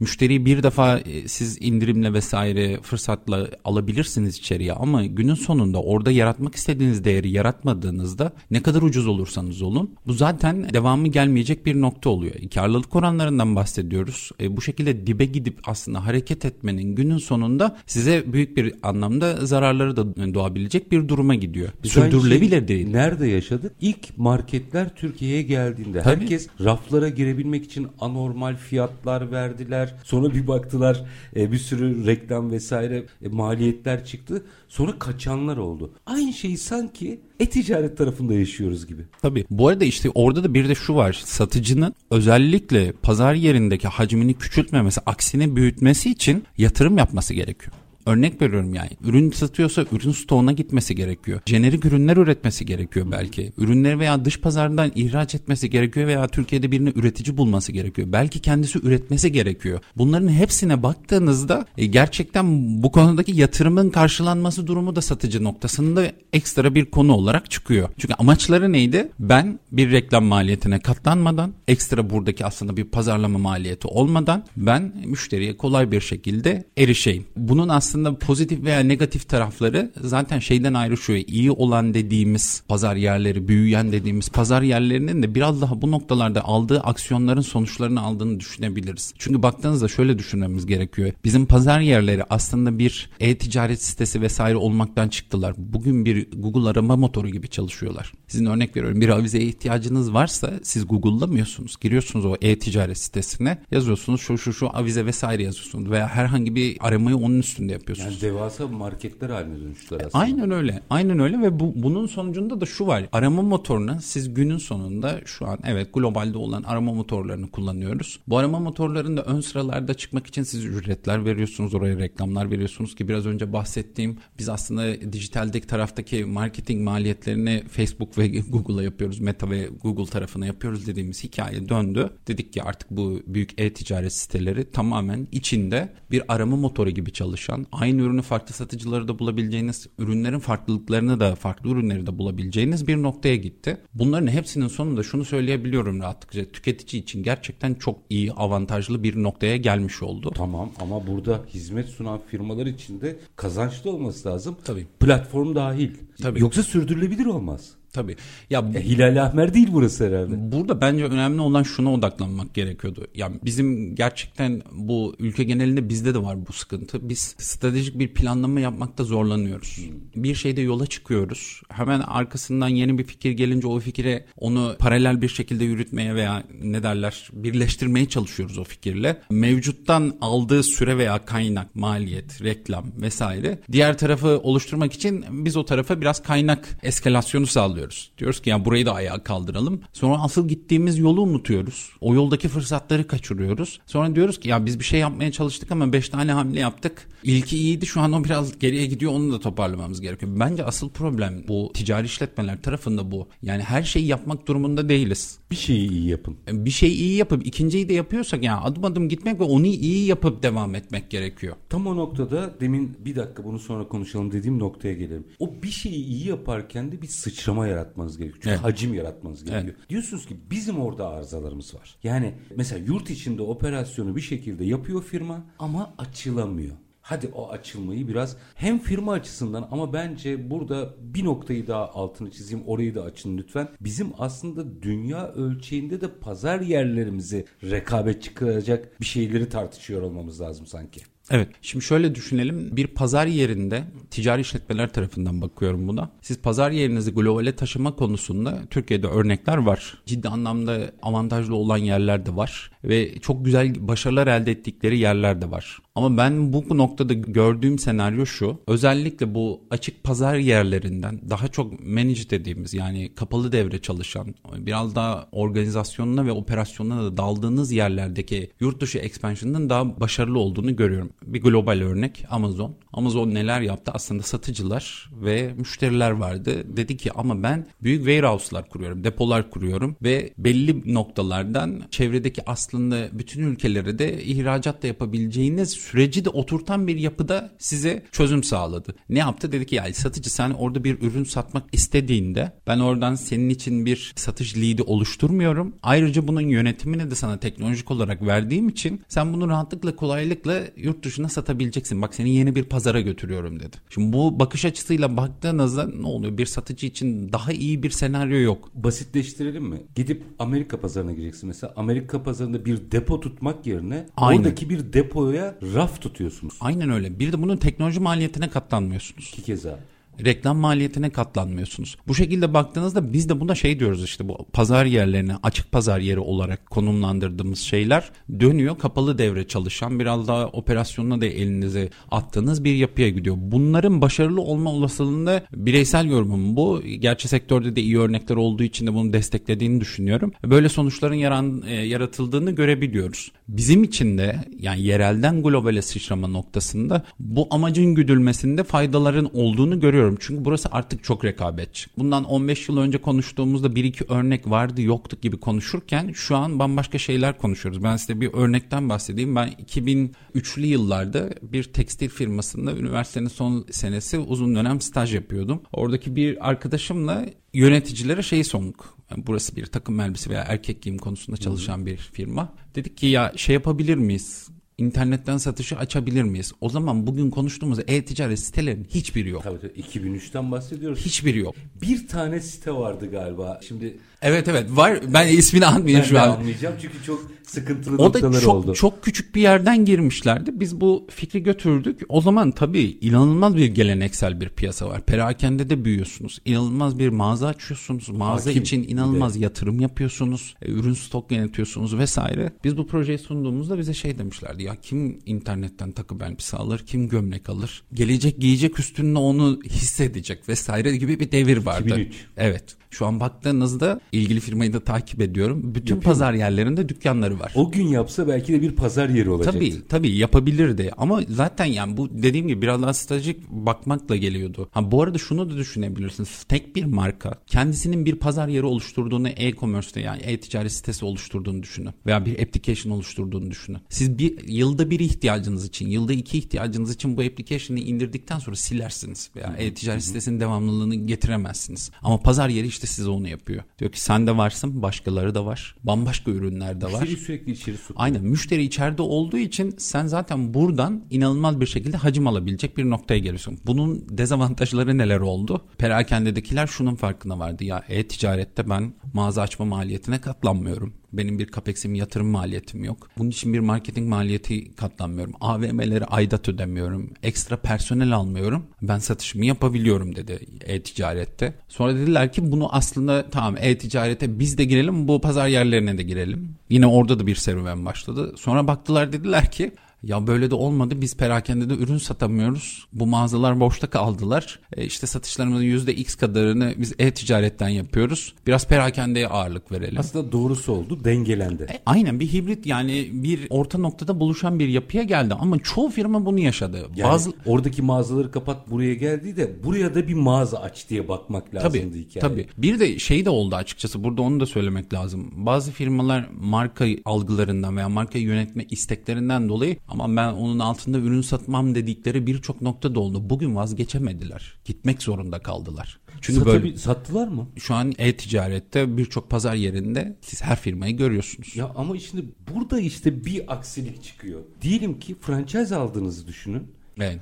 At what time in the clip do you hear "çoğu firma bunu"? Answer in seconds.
495.58-496.40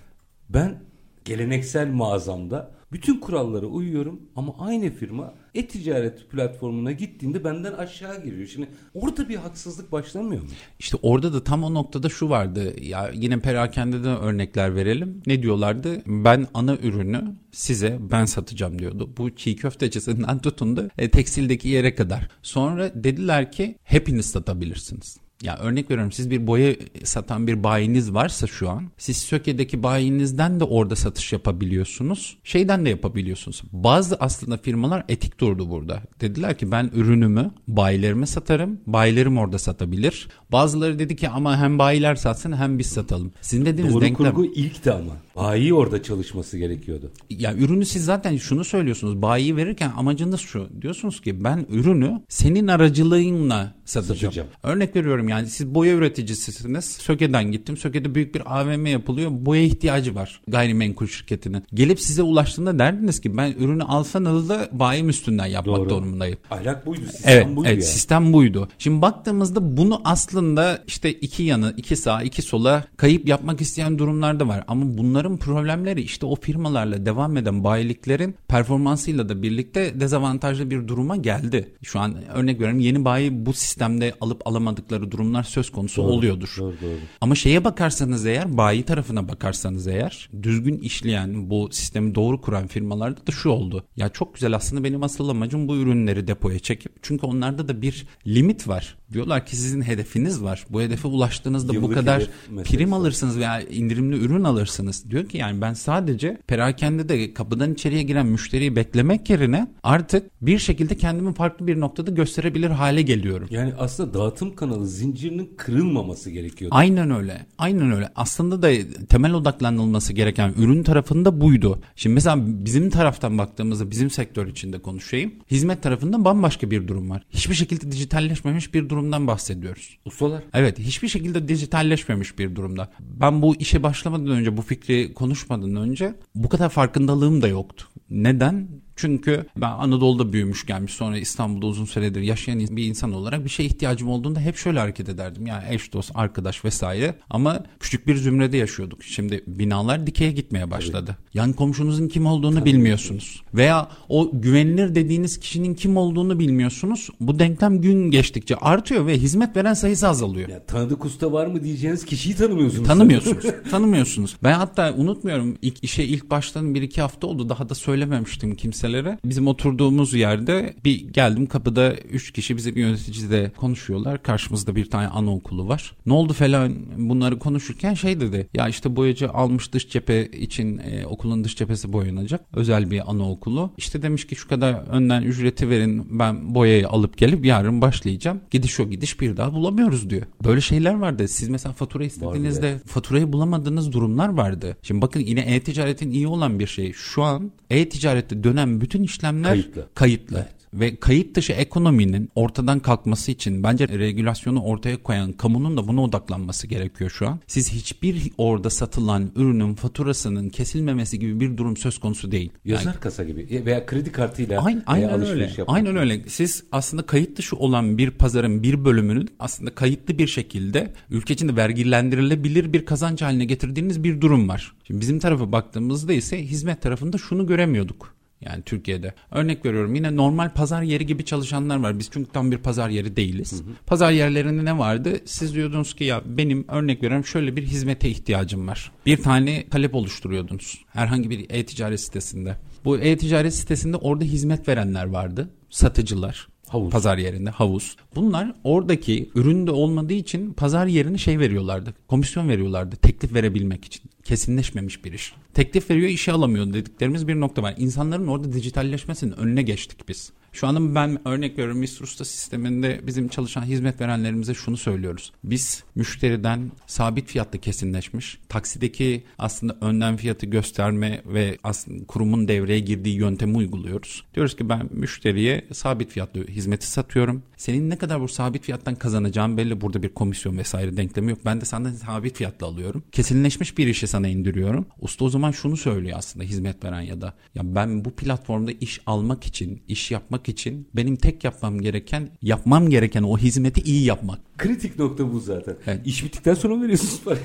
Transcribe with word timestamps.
Ben 0.48 0.82
geleneksel 1.24 1.88
mağazamda 1.90 2.70
bütün 2.92 3.20
kurallara 3.20 3.66
uyuyorum 3.66 4.20
ama 4.36 4.54
aynı 4.58 4.90
firma 4.90 5.34
e-ticaret 5.58 6.30
platformuna 6.30 6.92
gittiğinde 6.92 7.44
benden 7.44 7.72
aşağı 7.72 8.24
giriyor. 8.24 8.46
Şimdi 8.46 8.68
orada 8.94 9.28
bir 9.28 9.36
haksızlık 9.36 9.92
başlamıyor 9.92 10.42
mu? 10.42 10.48
İşte 10.78 10.96
orada 11.02 11.32
da 11.32 11.44
tam 11.44 11.64
o 11.64 11.74
noktada 11.74 12.08
şu 12.08 12.30
vardı. 12.30 12.74
Ya 12.80 13.10
yine 13.14 13.40
perakendeden 13.40 14.20
örnekler 14.20 14.74
verelim. 14.74 15.22
Ne 15.26 15.42
diyorlardı? 15.42 16.02
Ben 16.06 16.46
ana 16.54 16.76
ürünü 16.76 17.22
size 17.52 17.98
ben 18.00 18.24
satacağım 18.24 18.78
diyordu. 18.78 19.10
Bu 19.16 19.36
çiğ 19.36 19.56
köftecisinden 19.56 20.38
tutun 20.38 20.76
da 20.76 20.90
e, 20.98 21.10
tekstildeki 21.10 21.68
yere 21.68 21.94
kadar. 21.94 22.28
Sonra 22.42 22.90
dediler 22.94 23.52
ki 23.52 23.76
hepiniz 23.82 24.26
satabilirsiniz. 24.26 25.27
Ya 25.42 25.56
örnek 25.58 25.90
veriyorum 25.90 26.12
siz 26.12 26.30
bir 26.30 26.46
boya 26.46 26.74
satan 27.04 27.46
bir 27.46 27.64
bayiniz 27.64 28.14
varsa 28.14 28.46
şu 28.46 28.70
an 28.70 28.84
siz 28.98 29.16
Söke'deki 29.16 29.82
bayinizden 29.82 30.60
de 30.60 30.64
orada 30.64 30.96
satış 30.96 31.32
yapabiliyorsunuz. 31.32 32.36
Şeyden 32.44 32.84
de 32.84 32.90
yapabiliyorsunuz. 32.90 33.62
Bazı 33.72 34.16
aslında 34.16 34.56
firmalar 34.56 35.04
etik 35.08 35.40
durdu 35.40 35.70
burada. 35.70 36.02
Dediler 36.20 36.58
ki 36.58 36.70
ben 36.72 36.90
ürünümü 36.94 37.50
bayilerime 37.68 38.26
satarım. 38.26 38.80
Bayilerim 38.86 39.38
orada 39.38 39.58
satabilir. 39.58 40.28
Bazıları 40.52 40.98
dedi 40.98 41.16
ki 41.16 41.28
ama 41.28 41.58
hem 41.58 41.78
bayiler 41.78 42.14
satsın 42.14 42.52
hem 42.52 42.78
biz 42.78 42.86
satalım. 42.86 43.32
Sizin 43.40 43.66
dediğiniz 43.66 43.94
Doğru 43.94 44.02
denklem... 44.02 44.34
kurgu 44.34 44.54
ilkti 44.54 44.92
ama. 44.92 45.12
Bayi 45.36 45.74
orada 45.74 46.02
çalışması 46.02 46.58
gerekiyordu. 46.58 47.10
Ya 47.30 47.54
ürünü 47.54 47.86
siz 47.86 48.04
zaten 48.04 48.36
şunu 48.36 48.64
söylüyorsunuz. 48.64 49.22
Bayi 49.22 49.56
verirken 49.56 49.92
amacınız 49.96 50.40
şu. 50.40 50.68
Diyorsunuz 50.82 51.20
ki 51.20 51.44
ben 51.44 51.66
ürünü 51.68 52.22
senin 52.28 52.66
aracılığınla 52.66 53.74
satacağım. 53.84 54.18
Satacağım. 54.18 54.48
Örnek 54.62 54.96
veriyorum 54.96 55.27
yani 55.28 55.46
siz 55.46 55.74
boya 55.74 55.94
üreticisisiniz. 55.94 56.84
Söke'den 56.84 57.52
gittim. 57.52 57.76
Söke'de 57.76 58.14
büyük 58.14 58.34
bir 58.34 58.60
AVM 58.60 58.86
yapılıyor. 58.86 59.30
Boya 59.32 59.62
ihtiyacı 59.62 60.14
var 60.14 60.40
gayrimenkul 60.48 61.06
şirketinin. 61.06 61.64
Gelip 61.74 62.00
size 62.00 62.22
ulaştığında 62.22 62.78
derdiniz 62.78 63.20
ki 63.20 63.36
ben 63.36 63.52
ürünü 63.58 63.82
alsanız 63.82 64.48
da 64.48 64.68
bayim 64.72 65.08
üstünden 65.08 65.46
yapmak 65.46 65.76
Doğru. 65.76 65.90
durumundayım. 65.90 66.38
Ahlak 66.50 66.86
buydu. 66.86 67.00
Sistem 67.00 67.32
Evet, 67.32 67.46
buydu 67.56 67.68
evet 67.68 67.82
yani. 67.82 67.92
sistem 67.92 68.32
buydu. 68.32 68.68
Şimdi 68.78 69.02
baktığımızda 69.02 69.76
bunu 69.76 70.00
aslında 70.04 70.82
işte 70.86 71.12
iki 71.12 71.42
yanı, 71.42 71.74
iki 71.76 71.96
sağ, 71.96 72.22
iki 72.22 72.42
sola 72.42 72.84
kayıp 72.96 73.28
yapmak 73.28 73.60
isteyen 73.60 73.98
durumlar 73.98 74.40
da 74.40 74.48
var. 74.48 74.64
Ama 74.68 74.98
bunların 74.98 75.36
problemleri 75.36 76.00
işte 76.02 76.26
o 76.26 76.36
firmalarla 76.36 77.06
devam 77.06 77.36
eden 77.36 77.64
bayiliklerin 77.64 78.34
performansıyla 78.48 79.28
da 79.28 79.42
birlikte 79.42 80.00
dezavantajlı 80.00 80.70
bir 80.70 80.88
duruma 80.88 81.16
geldi. 81.16 81.74
Şu 81.82 82.00
an 82.00 82.14
örnek 82.34 82.56
veriyorum 82.56 82.80
yeni 82.80 83.04
bayi 83.04 83.46
bu 83.46 83.52
sistemde 83.52 84.14
alıp 84.20 84.46
alamadıkları 84.46 85.10
durumlar 85.18 85.42
söz 85.42 85.72
konusu 85.72 86.02
oluyordur. 86.02 86.54
Doğru 86.58 86.76
doğru. 86.82 86.98
Ama 87.20 87.34
şeye 87.34 87.64
bakarsanız 87.64 88.26
eğer 88.26 88.56
bayi 88.56 88.82
tarafına 88.82 89.28
bakarsanız 89.28 89.86
eğer 89.86 90.30
düzgün 90.42 90.78
işleyen 90.78 91.50
bu 91.50 91.68
sistemi 91.72 92.14
doğru 92.14 92.40
kuran 92.40 92.66
firmalarda 92.66 93.26
da 93.26 93.32
şu 93.32 93.50
oldu. 93.50 93.84
Ya 93.96 94.08
çok 94.08 94.34
güzel 94.34 94.54
aslında 94.54 94.84
benim 94.84 95.02
asıl 95.02 95.28
amacım 95.28 95.68
bu 95.68 95.76
ürünleri 95.76 96.26
depoya 96.26 96.58
çekip 96.58 96.92
çünkü 97.02 97.26
onlarda 97.26 97.68
da 97.68 97.82
bir 97.82 98.06
limit 98.26 98.68
var. 98.68 98.96
Diyorlar 99.12 99.46
ki 99.46 99.56
sizin 99.56 99.82
hedefiniz 99.82 100.42
var. 100.42 100.66
Bu 100.70 100.82
hedefe 100.82 101.08
ulaştığınızda 101.08 101.68
bu 101.68 101.74
Yıllık 101.74 101.94
kadar 101.94 102.20
hedef 102.20 102.30
meselesi 102.50 102.76
prim 102.76 102.92
alırsınız 102.92 103.38
veya 103.38 103.60
indirimli 103.60 104.16
ürün 104.16 104.44
alırsınız. 104.44 105.10
Diyor 105.10 105.28
ki 105.28 105.38
yani 105.38 105.60
ben 105.60 105.72
sadece 105.72 106.38
perakende 106.46 107.08
de 107.08 107.34
kapıdan 107.34 107.72
içeriye 107.72 108.02
giren 108.02 108.26
müşteriyi 108.26 108.76
beklemek 108.76 109.30
yerine 109.30 109.66
artık 109.82 110.30
bir 110.42 110.58
şekilde 110.58 110.96
kendimi 110.96 111.34
farklı 111.34 111.66
bir 111.66 111.80
noktada 111.80 112.10
gösterebilir 112.10 112.70
hale 112.70 113.02
geliyorum. 113.02 113.48
Yani 113.50 113.72
aslında 113.78 114.14
dağıtım 114.14 114.54
kanalı 114.54 114.86
zincirinin 114.86 115.54
kırılmaması 115.56 116.30
gerekiyordu. 116.30 116.74
Aynen 116.74 117.10
öyle. 117.10 117.46
Aynen 117.58 117.92
öyle. 117.92 118.08
Aslında 118.16 118.62
da 118.62 118.70
temel 119.08 119.34
odaklanılması 119.34 120.12
gereken 120.12 120.54
ürün 120.58 120.82
tarafında 120.82 121.40
buydu. 121.40 121.80
Şimdi 121.96 122.14
mesela 122.14 122.36
bizim 122.64 122.90
taraftan 122.90 123.38
baktığımızda 123.38 123.90
bizim 123.90 124.10
sektör 124.10 124.46
içinde 124.46 124.78
konuşayım. 124.78 125.32
Hizmet 125.50 125.82
tarafında 125.82 126.24
bambaşka 126.24 126.70
bir 126.70 126.88
durum 126.88 127.10
var. 127.10 127.22
Hiçbir 127.30 127.54
şekilde 127.54 127.92
dijitalleşmemiş 127.92 128.74
bir 128.74 128.88
durumdan 128.98 129.26
bahsediyoruz. 129.26 129.98
Ustalar. 130.04 130.42
Evet 130.54 130.78
hiçbir 130.78 131.08
şekilde 131.08 131.48
dijitalleşmemiş 131.48 132.38
bir 132.38 132.54
durumda. 132.54 132.90
Ben 133.00 133.42
bu 133.42 133.56
işe 133.56 133.82
başlamadan 133.82 134.28
önce 134.28 134.56
bu 134.56 134.62
fikri 134.62 135.14
konuşmadan 135.14 135.76
önce 135.76 136.14
bu 136.34 136.48
kadar 136.48 136.68
farkındalığım 136.68 137.42
da 137.42 137.48
yoktu. 137.48 137.88
Neden? 138.10 138.68
Çünkü 138.98 139.46
ben 139.56 139.70
Anadolu'da 139.70 140.32
büyümüş 140.32 140.66
gelmiş 140.66 140.92
sonra 140.92 141.18
İstanbul'da 141.18 141.66
uzun 141.66 141.84
süredir 141.84 142.20
yaşayan 142.20 142.58
bir 142.58 142.84
insan 142.84 143.12
olarak 143.12 143.44
bir 143.44 143.50
şeye 143.50 143.64
ihtiyacım 143.64 144.08
olduğunda 144.08 144.40
hep 144.40 144.56
şöyle 144.56 144.78
hareket 144.78 145.08
ederdim. 145.08 145.46
Yani 145.46 145.64
eş 145.70 145.92
dost 145.92 146.10
arkadaş 146.14 146.64
vesaire 146.64 147.14
ama 147.30 147.64
küçük 147.80 148.06
bir 148.06 148.16
zümrede 148.16 148.56
yaşıyorduk. 148.56 149.04
Şimdi 149.04 149.44
binalar 149.46 150.06
dikeye 150.06 150.32
gitmeye 150.32 150.70
başladı. 150.70 151.16
Yan 151.34 151.52
komşunuzun 151.52 152.08
kim 152.08 152.26
olduğunu 152.26 152.64
bilmiyorsunuz. 152.64 153.42
Veya 153.54 153.88
o 154.08 154.30
güvenilir 154.32 154.94
dediğiniz 154.94 155.40
kişinin 155.40 155.74
kim 155.74 155.96
olduğunu 155.96 156.38
bilmiyorsunuz. 156.38 157.08
Bu 157.20 157.38
denklem 157.38 157.80
gün 157.80 158.10
geçtikçe 158.10 158.56
artıyor 158.56 159.06
ve 159.06 159.18
hizmet 159.18 159.56
veren 159.56 159.74
sayısı 159.74 160.08
azalıyor. 160.08 160.48
Ya 160.48 160.64
tanıdık 160.64 161.04
usta 161.04 161.32
var 161.32 161.46
mı 161.46 161.64
diyeceğiniz 161.64 162.04
kişiyi 162.04 162.34
tanımıyorsunuz. 162.34 162.88
Tanımıyorsunuz. 162.88 163.44
tanımıyorsunuz. 163.70 164.36
Ben 164.42 164.52
hatta 164.52 164.94
unutmuyorum 164.94 165.58
ilk 165.62 165.84
işe 165.84 166.04
ilk 166.04 166.30
baştan 166.30 166.74
bir 166.74 166.82
iki 166.82 167.00
hafta 167.00 167.26
oldu. 167.26 167.48
Daha 167.48 167.68
da 167.68 167.74
söylememiştim 167.74 168.54
kimselere. 168.88 169.18
Bizim 169.24 169.46
oturduğumuz 169.46 170.14
yerde 170.14 170.74
bir 170.84 171.08
geldim 171.08 171.46
kapıda 171.46 171.94
üç 171.94 172.32
kişi 172.32 172.56
bizim 172.56 172.76
yöneticide 172.76 173.52
konuşuyorlar. 173.56 174.22
Karşımızda 174.22 174.76
bir 174.76 174.90
tane 174.90 175.06
anaokulu 175.06 175.68
var. 175.68 175.92
Ne 176.06 176.12
oldu 176.12 176.32
falan 176.32 176.74
bunları 176.96 177.38
konuşurken 177.38 177.94
şey 177.94 178.20
dedi. 178.20 178.48
Ya 178.54 178.68
işte 178.68 178.96
boyacı 178.96 179.30
almış 179.30 179.72
dış 179.72 179.88
cephe 179.88 180.26
için 180.26 180.78
e, 180.78 181.06
okulun 181.06 181.44
dış 181.44 181.56
cephesi 181.56 181.92
boyanacak. 181.92 182.40
Özel 182.52 182.90
bir 182.90 183.10
anaokulu. 183.10 183.70
İşte 183.76 184.02
demiş 184.02 184.26
ki 184.26 184.36
şu 184.36 184.48
kadar 184.48 184.74
önden 184.74 185.22
ücreti 185.22 185.70
verin 185.70 186.18
ben 186.18 186.54
boyayı 186.54 186.88
alıp 186.88 187.16
gelip 187.16 187.44
yarın 187.44 187.80
başlayacağım. 187.80 188.40
Gidiş 188.50 188.80
o 188.80 188.90
gidiş 188.90 189.20
bir 189.20 189.36
daha 189.36 189.52
bulamıyoruz 189.52 190.10
diyor. 190.10 190.22
Böyle 190.44 190.60
şeyler 190.60 190.94
vardı. 190.94 191.28
Siz 191.28 191.48
mesela 191.48 191.72
fatura 191.72 192.04
istediğinizde 192.04 192.78
faturayı 192.86 193.32
bulamadığınız 193.32 193.92
durumlar 193.92 194.28
vardı. 194.28 194.76
Şimdi 194.82 195.02
bakın 195.02 195.20
yine 195.20 195.40
e-ticaretin 195.40 196.10
iyi 196.10 196.26
olan 196.26 196.58
bir 196.58 196.66
şey. 196.66 196.92
Şu 196.92 197.22
an 197.22 197.52
e-ticarette 197.70 198.44
dönen 198.44 198.77
bütün 198.80 199.02
işlemler 199.02 199.50
Kayıtlı. 199.50 199.88
kayıtlı. 199.94 200.46
Ve 200.74 200.96
kayıt 200.96 201.36
dışı 201.36 201.52
ekonominin 201.52 202.30
ortadan 202.34 202.80
kalkması 202.80 203.30
için 203.30 203.62
bence 203.62 203.88
regülasyonu 203.88 204.62
ortaya 204.62 205.02
koyan 205.02 205.32
kamunun 205.32 205.76
da 205.76 205.88
buna 205.88 206.02
odaklanması 206.02 206.66
gerekiyor 206.66 207.10
şu 207.10 207.28
an. 207.28 207.40
Siz 207.46 207.72
hiçbir 207.72 208.30
orada 208.38 208.70
satılan 208.70 209.30
ürünün 209.36 209.74
faturasının 209.74 210.48
kesilmemesi 210.48 211.18
gibi 211.18 211.40
bir 211.40 211.56
durum 211.56 211.76
söz 211.76 211.98
konusu 211.98 212.32
değil. 212.32 212.52
Yani 212.64 212.76
Yazar 212.76 213.00
kasa 213.00 213.24
gibi 213.24 213.62
veya 213.66 213.86
kredi 213.86 214.12
kartıyla 214.12 214.64
Aynen, 214.64 214.80
e, 214.80 214.84
aynen 214.86 215.08
alışveriş 215.08 215.32
öyle. 215.42 215.54
yapmak. 215.58 215.76
Aynen 215.76 215.96
öyle. 215.96 216.22
Siz 216.28 216.64
aslında 216.72 217.02
kayıt 217.02 217.38
dışı 217.38 217.56
olan 217.56 217.98
bir 217.98 218.10
pazarın 218.10 218.62
bir 218.62 218.84
bölümünü 218.84 219.26
aslında 219.38 219.74
kayıtlı 219.74 220.18
bir 220.18 220.26
şekilde 220.26 220.92
ülke 221.10 221.34
içinde 221.34 221.56
vergilendirilebilir 221.56 222.72
bir 222.72 222.84
kazanç 222.86 223.22
haline 223.22 223.44
getirdiğiniz 223.44 224.04
bir 224.04 224.20
durum 224.20 224.48
var. 224.48 224.72
Şimdi 224.84 225.00
bizim 225.00 225.18
tarafa 225.18 225.52
baktığımızda 225.52 226.12
ise 226.12 226.44
hizmet 226.44 226.82
tarafında 226.82 227.18
şunu 227.18 227.46
göremiyorduk. 227.46 228.17
Yani 228.40 228.62
Türkiye'de. 228.62 229.14
Örnek 229.30 229.64
veriyorum 229.64 229.94
yine 229.94 230.16
normal 230.16 230.50
pazar 230.50 230.82
yeri 230.82 231.06
gibi 231.06 231.24
çalışanlar 231.24 231.80
var. 231.80 231.98
Biz 231.98 232.10
çünkü 232.12 232.32
tam 232.32 232.50
bir 232.50 232.58
pazar 232.58 232.88
yeri 232.88 233.16
değiliz. 233.16 233.62
Pazar 233.86 234.10
yerlerinde 234.10 234.64
ne 234.64 234.78
vardı? 234.78 235.20
Siz 235.24 235.54
diyordunuz 235.54 235.94
ki 235.94 236.04
ya 236.04 236.22
benim 236.26 236.64
örnek 236.68 237.02
veriyorum 237.02 237.24
şöyle 237.24 237.56
bir 237.56 237.62
hizmete 237.62 238.08
ihtiyacım 238.08 238.68
var. 238.68 238.92
Bir 239.06 239.22
tane 239.22 239.68
talep 239.68 239.94
oluşturuyordunuz. 239.94 240.84
Herhangi 240.88 241.30
bir 241.30 241.46
e-ticaret 241.50 242.00
sitesinde. 242.00 242.56
Bu 242.84 242.98
e-ticaret 242.98 243.54
sitesinde 243.54 243.96
orada 243.96 244.24
hizmet 244.24 244.68
verenler 244.68 245.06
vardı. 245.06 245.50
Satıcılar. 245.70 246.48
Havuz. 246.68 246.90
Pazar 246.90 247.18
yerinde 247.18 247.50
havuz. 247.50 247.96
Bunlar 248.14 248.54
oradaki 248.64 249.30
üründe 249.34 249.70
olmadığı 249.70 250.12
için 250.12 250.52
pazar 250.52 250.86
yerine 250.86 251.18
şey 251.18 251.38
veriyorlardı. 251.38 251.94
Komisyon 252.08 252.48
veriyorlardı 252.48 252.96
teklif 252.96 253.34
verebilmek 253.34 253.84
için. 253.84 254.02
Kesinleşmemiş 254.28 255.04
bir 255.04 255.12
iş. 255.12 255.32
Teklif 255.54 255.90
veriyor 255.90 256.08
işe 256.08 256.32
alamıyor 256.32 256.72
dediklerimiz 256.72 257.28
bir 257.28 257.40
nokta 257.40 257.62
var. 257.62 257.74
İnsanların 257.78 258.26
orada 258.26 258.52
dijitalleşmesinin 258.52 259.32
önüne 259.32 259.62
geçtik 259.62 260.08
biz. 260.08 260.32
Şu 260.52 260.66
an 260.66 260.94
ben 260.94 261.28
örnek 261.28 261.58
veriyorum 261.58 261.78
Mr. 261.78 262.06
Sisteminde 262.24 263.00
bizim 263.06 263.28
çalışan 263.28 263.62
hizmet 263.62 264.00
verenlerimize 264.00 264.54
şunu 264.54 264.76
söylüyoruz. 264.76 265.32
Biz 265.44 265.84
müşteriden 265.94 266.72
sabit 266.86 267.28
fiyatlı 267.28 267.58
kesinleşmiş 267.58 268.38
taksideki 268.48 269.24
aslında 269.38 269.76
önden 269.80 270.16
fiyatı 270.16 270.46
gösterme 270.46 271.22
ve 271.26 271.58
aslında 271.64 272.06
kurumun 272.06 272.48
devreye 272.48 272.80
girdiği 272.80 273.16
yöntemi 273.16 273.56
uyguluyoruz. 273.56 274.24
Diyoruz 274.34 274.56
ki 274.56 274.68
ben 274.68 274.88
müşteriye 274.90 275.66
sabit 275.72 276.10
fiyatlı 276.10 276.46
hizmeti 276.46 276.86
satıyorum. 276.86 277.42
Senin 277.56 277.90
ne 277.90 277.96
kadar 277.96 278.20
bu 278.20 278.28
sabit 278.28 278.64
fiyattan 278.64 278.94
kazanacağın 278.94 279.56
belli. 279.56 279.80
Burada 279.80 280.02
bir 280.02 280.08
komisyon 280.08 280.58
vesaire 280.58 280.96
denklemi 280.96 281.30
yok. 281.30 281.38
Ben 281.44 281.60
de 281.60 281.64
senden 281.64 281.92
sabit 281.92 282.36
fiyatla 282.36 282.66
alıyorum. 282.66 283.02
Kesinleşmiş 283.12 283.78
bir 283.78 283.86
işi 283.86 284.06
sana 284.18 284.28
indiriyorum. 284.28 284.86
Usta 285.00 285.24
o 285.24 285.28
zaman 285.28 285.50
şunu 285.50 285.76
söylüyor 285.76 286.18
aslında 286.18 286.44
hizmet 286.44 286.84
veren 286.84 287.00
ya 287.00 287.20
da 287.20 287.34
ya 287.54 287.74
ben 287.74 288.04
bu 288.04 288.10
platformda 288.10 288.72
iş 288.80 289.00
almak 289.06 289.44
için, 289.46 289.82
iş 289.88 290.10
yapmak 290.10 290.48
için 290.48 290.88
benim 290.96 291.16
tek 291.16 291.44
yapmam 291.44 291.80
gereken, 291.80 292.28
yapmam 292.42 292.90
gereken 292.90 293.22
o 293.22 293.38
hizmeti 293.38 293.80
iyi 293.80 294.04
yapmak. 294.04 294.40
Kritik 294.58 294.98
nokta 294.98 295.32
bu 295.32 295.40
zaten. 295.40 295.76
Evet. 295.86 296.00
İş 296.06 296.24
bittikten 296.24 296.54
sonra 296.54 296.74
mı 296.74 296.82
veriyorsunuz 296.82 297.20
parayı? 297.24 297.40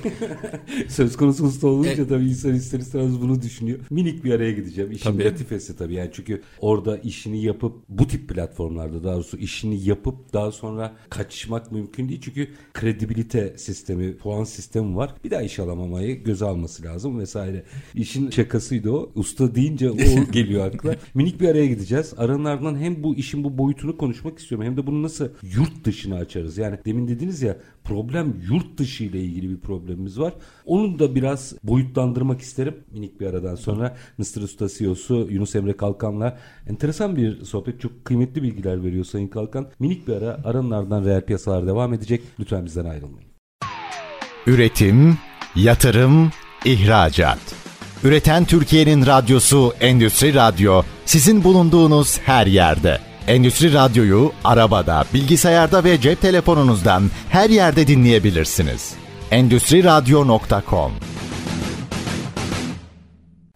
Söz 0.89 1.17
konusu 1.17 1.43
usta 1.45 1.67
olunca 1.67 1.91
Evet. 1.91 2.09
tabii 2.09 2.29
insan 2.29 2.53
ister 2.55 2.79
istemez 2.79 3.21
bunu 3.21 3.41
düşünüyor. 3.41 3.79
Minik 3.89 4.23
bir 4.23 4.33
araya 4.33 4.51
gideceğim. 4.51 4.91
İşin 4.91 5.03
Tabii. 5.11 5.25
latifesi 5.25 5.77
tabii. 5.77 5.93
Yani 5.93 6.09
çünkü 6.13 6.41
orada 6.59 6.97
işini 6.97 7.43
yapıp 7.43 7.75
bu 7.89 8.07
tip 8.07 8.29
platformlarda 8.29 9.03
daha 9.03 9.15
doğrusu 9.15 9.37
işini 9.37 9.87
yapıp 9.87 10.33
daha 10.33 10.51
sonra 10.51 10.93
kaçmak 11.09 11.71
mümkün 11.71 12.09
değil. 12.09 12.21
Çünkü 12.23 12.47
kredibilite 12.73 13.57
sistemi, 13.57 14.17
puan 14.17 14.43
sistemi 14.43 14.95
var. 14.95 15.15
Bir 15.23 15.31
daha 15.31 15.41
iş 15.41 15.59
alamamayı 15.59 16.23
göze 16.23 16.45
alması 16.53 16.83
lazım 16.83 17.19
vesaire. 17.19 17.63
İşin 17.95 18.29
şakasıydı 18.29 18.91
o. 18.91 19.11
Usta 19.15 19.55
deyince 19.55 19.91
o 19.91 19.95
geliyor 20.31 20.67
akla. 20.67 20.95
Minik 21.13 21.41
bir 21.41 21.49
araya 21.49 21.65
gideceğiz. 21.65 22.13
Aranın 22.17 22.45
ardından 22.45 22.79
hem 22.79 23.03
bu 23.03 23.15
işin 23.15 23.43
bu 23.43 23.57
boyutunu 23.57 23.97
konuşmak 23.97 24.39
istiyorum 24.39 24.67
hem 24.67 24.77
de 24.77 24.87
bunu 24.87 25.03
nasıl 25.03 25.29
yurt 25.43 25.85
dışına 25.85 26.15
açarız. 26.15 26.57
Yani 26.57 26.77
demin 26.85 27.07
dediniz 27.07 27.41
ya 27.41 27.57
problem 27.83 28.33
yurt 28.51 28.77
dışı 28.77 29.03
ile 29.03 29.19
ilgili 29.23 29.49
bir 29.49 29.59
problemimiz 29.59 30.19
var. 30.19 30.33
Onu 30.65 30.99
da 30.99 31.15
biraz 31.15 31.53
boyutlandırmak 31.63 32.41
isterim 32.41 32.75
minik 32.91 33.19
bir 33.19 33.27
aradan 33.27 33.55
sonra. 33.55 33.97
Mr. 34.17 34.41
Usta 34.41 34.67
CEO'su 34.69 35.27
Yunus 35.31 35.55
Emre 35.55 35.77
Kalkan'la 35.77 36.37
enteresan 36.69 37.15
bir 37.15 37.45
sohbet. 37.45 37.81
Çok 37.81 38.05
kıymetli 38.05 38.43
bilgiler 38.43 38.83
veriyor 38.83 39.05
Sayın 39.05 39.27
Kalkan. 39.27 39.67
Minik 39.79 40.07
bir 40.07 40.13
ara 40.13 40.41
aranın 40.43 40.71
ardından 40.71 41.05
reel 41.05 41.25
piyasalar 41.25 41.67
devam 41.67 41.93
edecek. 41.93 42.23
Lütfen 42.39 42.65
bizden 42.65 42.85
ayrılmayın. 42.85 43.29
Üretim, 44.47 45.17
yatırım, 45.55 46.31
ihracat. 46.65 47.39
Üreten 48.03 48.45
Türkiye'nin 48.45 49.05
radyosu 49.05 49.73
Endüstri 49.81 50.33
Radyo 50.33 50.83
sizin 51.05 51.43
bulunduğunuz 51.43 52.19
her 52.19 52.47
yerde. 52.47 52.99
Endüstri 53.27 53.73
Radyo'yu 53.73 54.31
arabada, 54.43 55.05
bilgisayarda 55.13 55.83
ve 55.83 56.01
cep 56.01 56.21
telefonunuzdan 56.21 57.03
her 57.29 57.49
yerde 57.49 57.87
dinleyebilirsiniz. 57.87 58.93
Endüstri 59.31 59.83
Radyo.com 59.83 60.91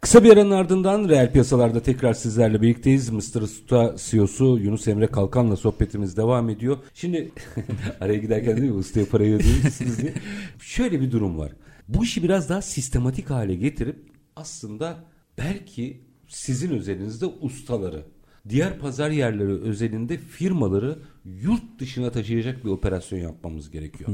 Kısa 0.01 0.23
bir 0.23 0.31
aranın 0.33 0.51
ardından 0.51 1.09
reel 1.09 1.31
piyasalarda 1.31 1.79
tekrar 1.79 2.13
sizlerle 2.13 2.61
birlikteyiz. 2.61 3.09
Mr. 3.09 3.41
Usta 3.41 3.95
CEO'su 3.97 4.59
Yunus 4.61 4.87
Emre 4.87 5.07
Kalkan'la 5.07 5.55
sohbetimiz 5.55 6.17
devam 6.17 6.49
ediyor. 6.49 6.77
Şimdi 6.93 7.31
araya 8.01 8.17
giderken 8.17 8.57
değil 8.57 8.71
mi 8.71 8.77
ustaya 8.77 9.05
parayı 9.05 9.35
ödüyorsunuz 9.35 9.97
diye. 9.97 10.13
Şöyle 10.59 11.01
bir 11.01 11.11
durum 11.11 11.37
var. 11.37 11.51
Bu 11.87 12.03
işi 12.03 12.23
biraz 12.23 12.49
daha 12.49 12.61
sistematik 12.61 13.29
hale 13.29 13.55
getirip 13.55 14.11
aslında 14.35 15.03
belki 15.37 16.01
sizin 16.27 16.69
özelinizde 16.69 17.25
ustaları, 17.25 18.05
diğer 18.49 18.79
pazar 18.79 19.11
yerleri 19.11 19.51
özelinde 19.51 20.17
firmaları 20.17 20.99
yurt 21.25 21.79
dışına 21.79 22.11
taşıyacak 22.11 22.65
bir 22.65 22.69
operasyon 22.69 23.19
yapmamız 23.19 23.71
gerekiyor. 23.71 24.09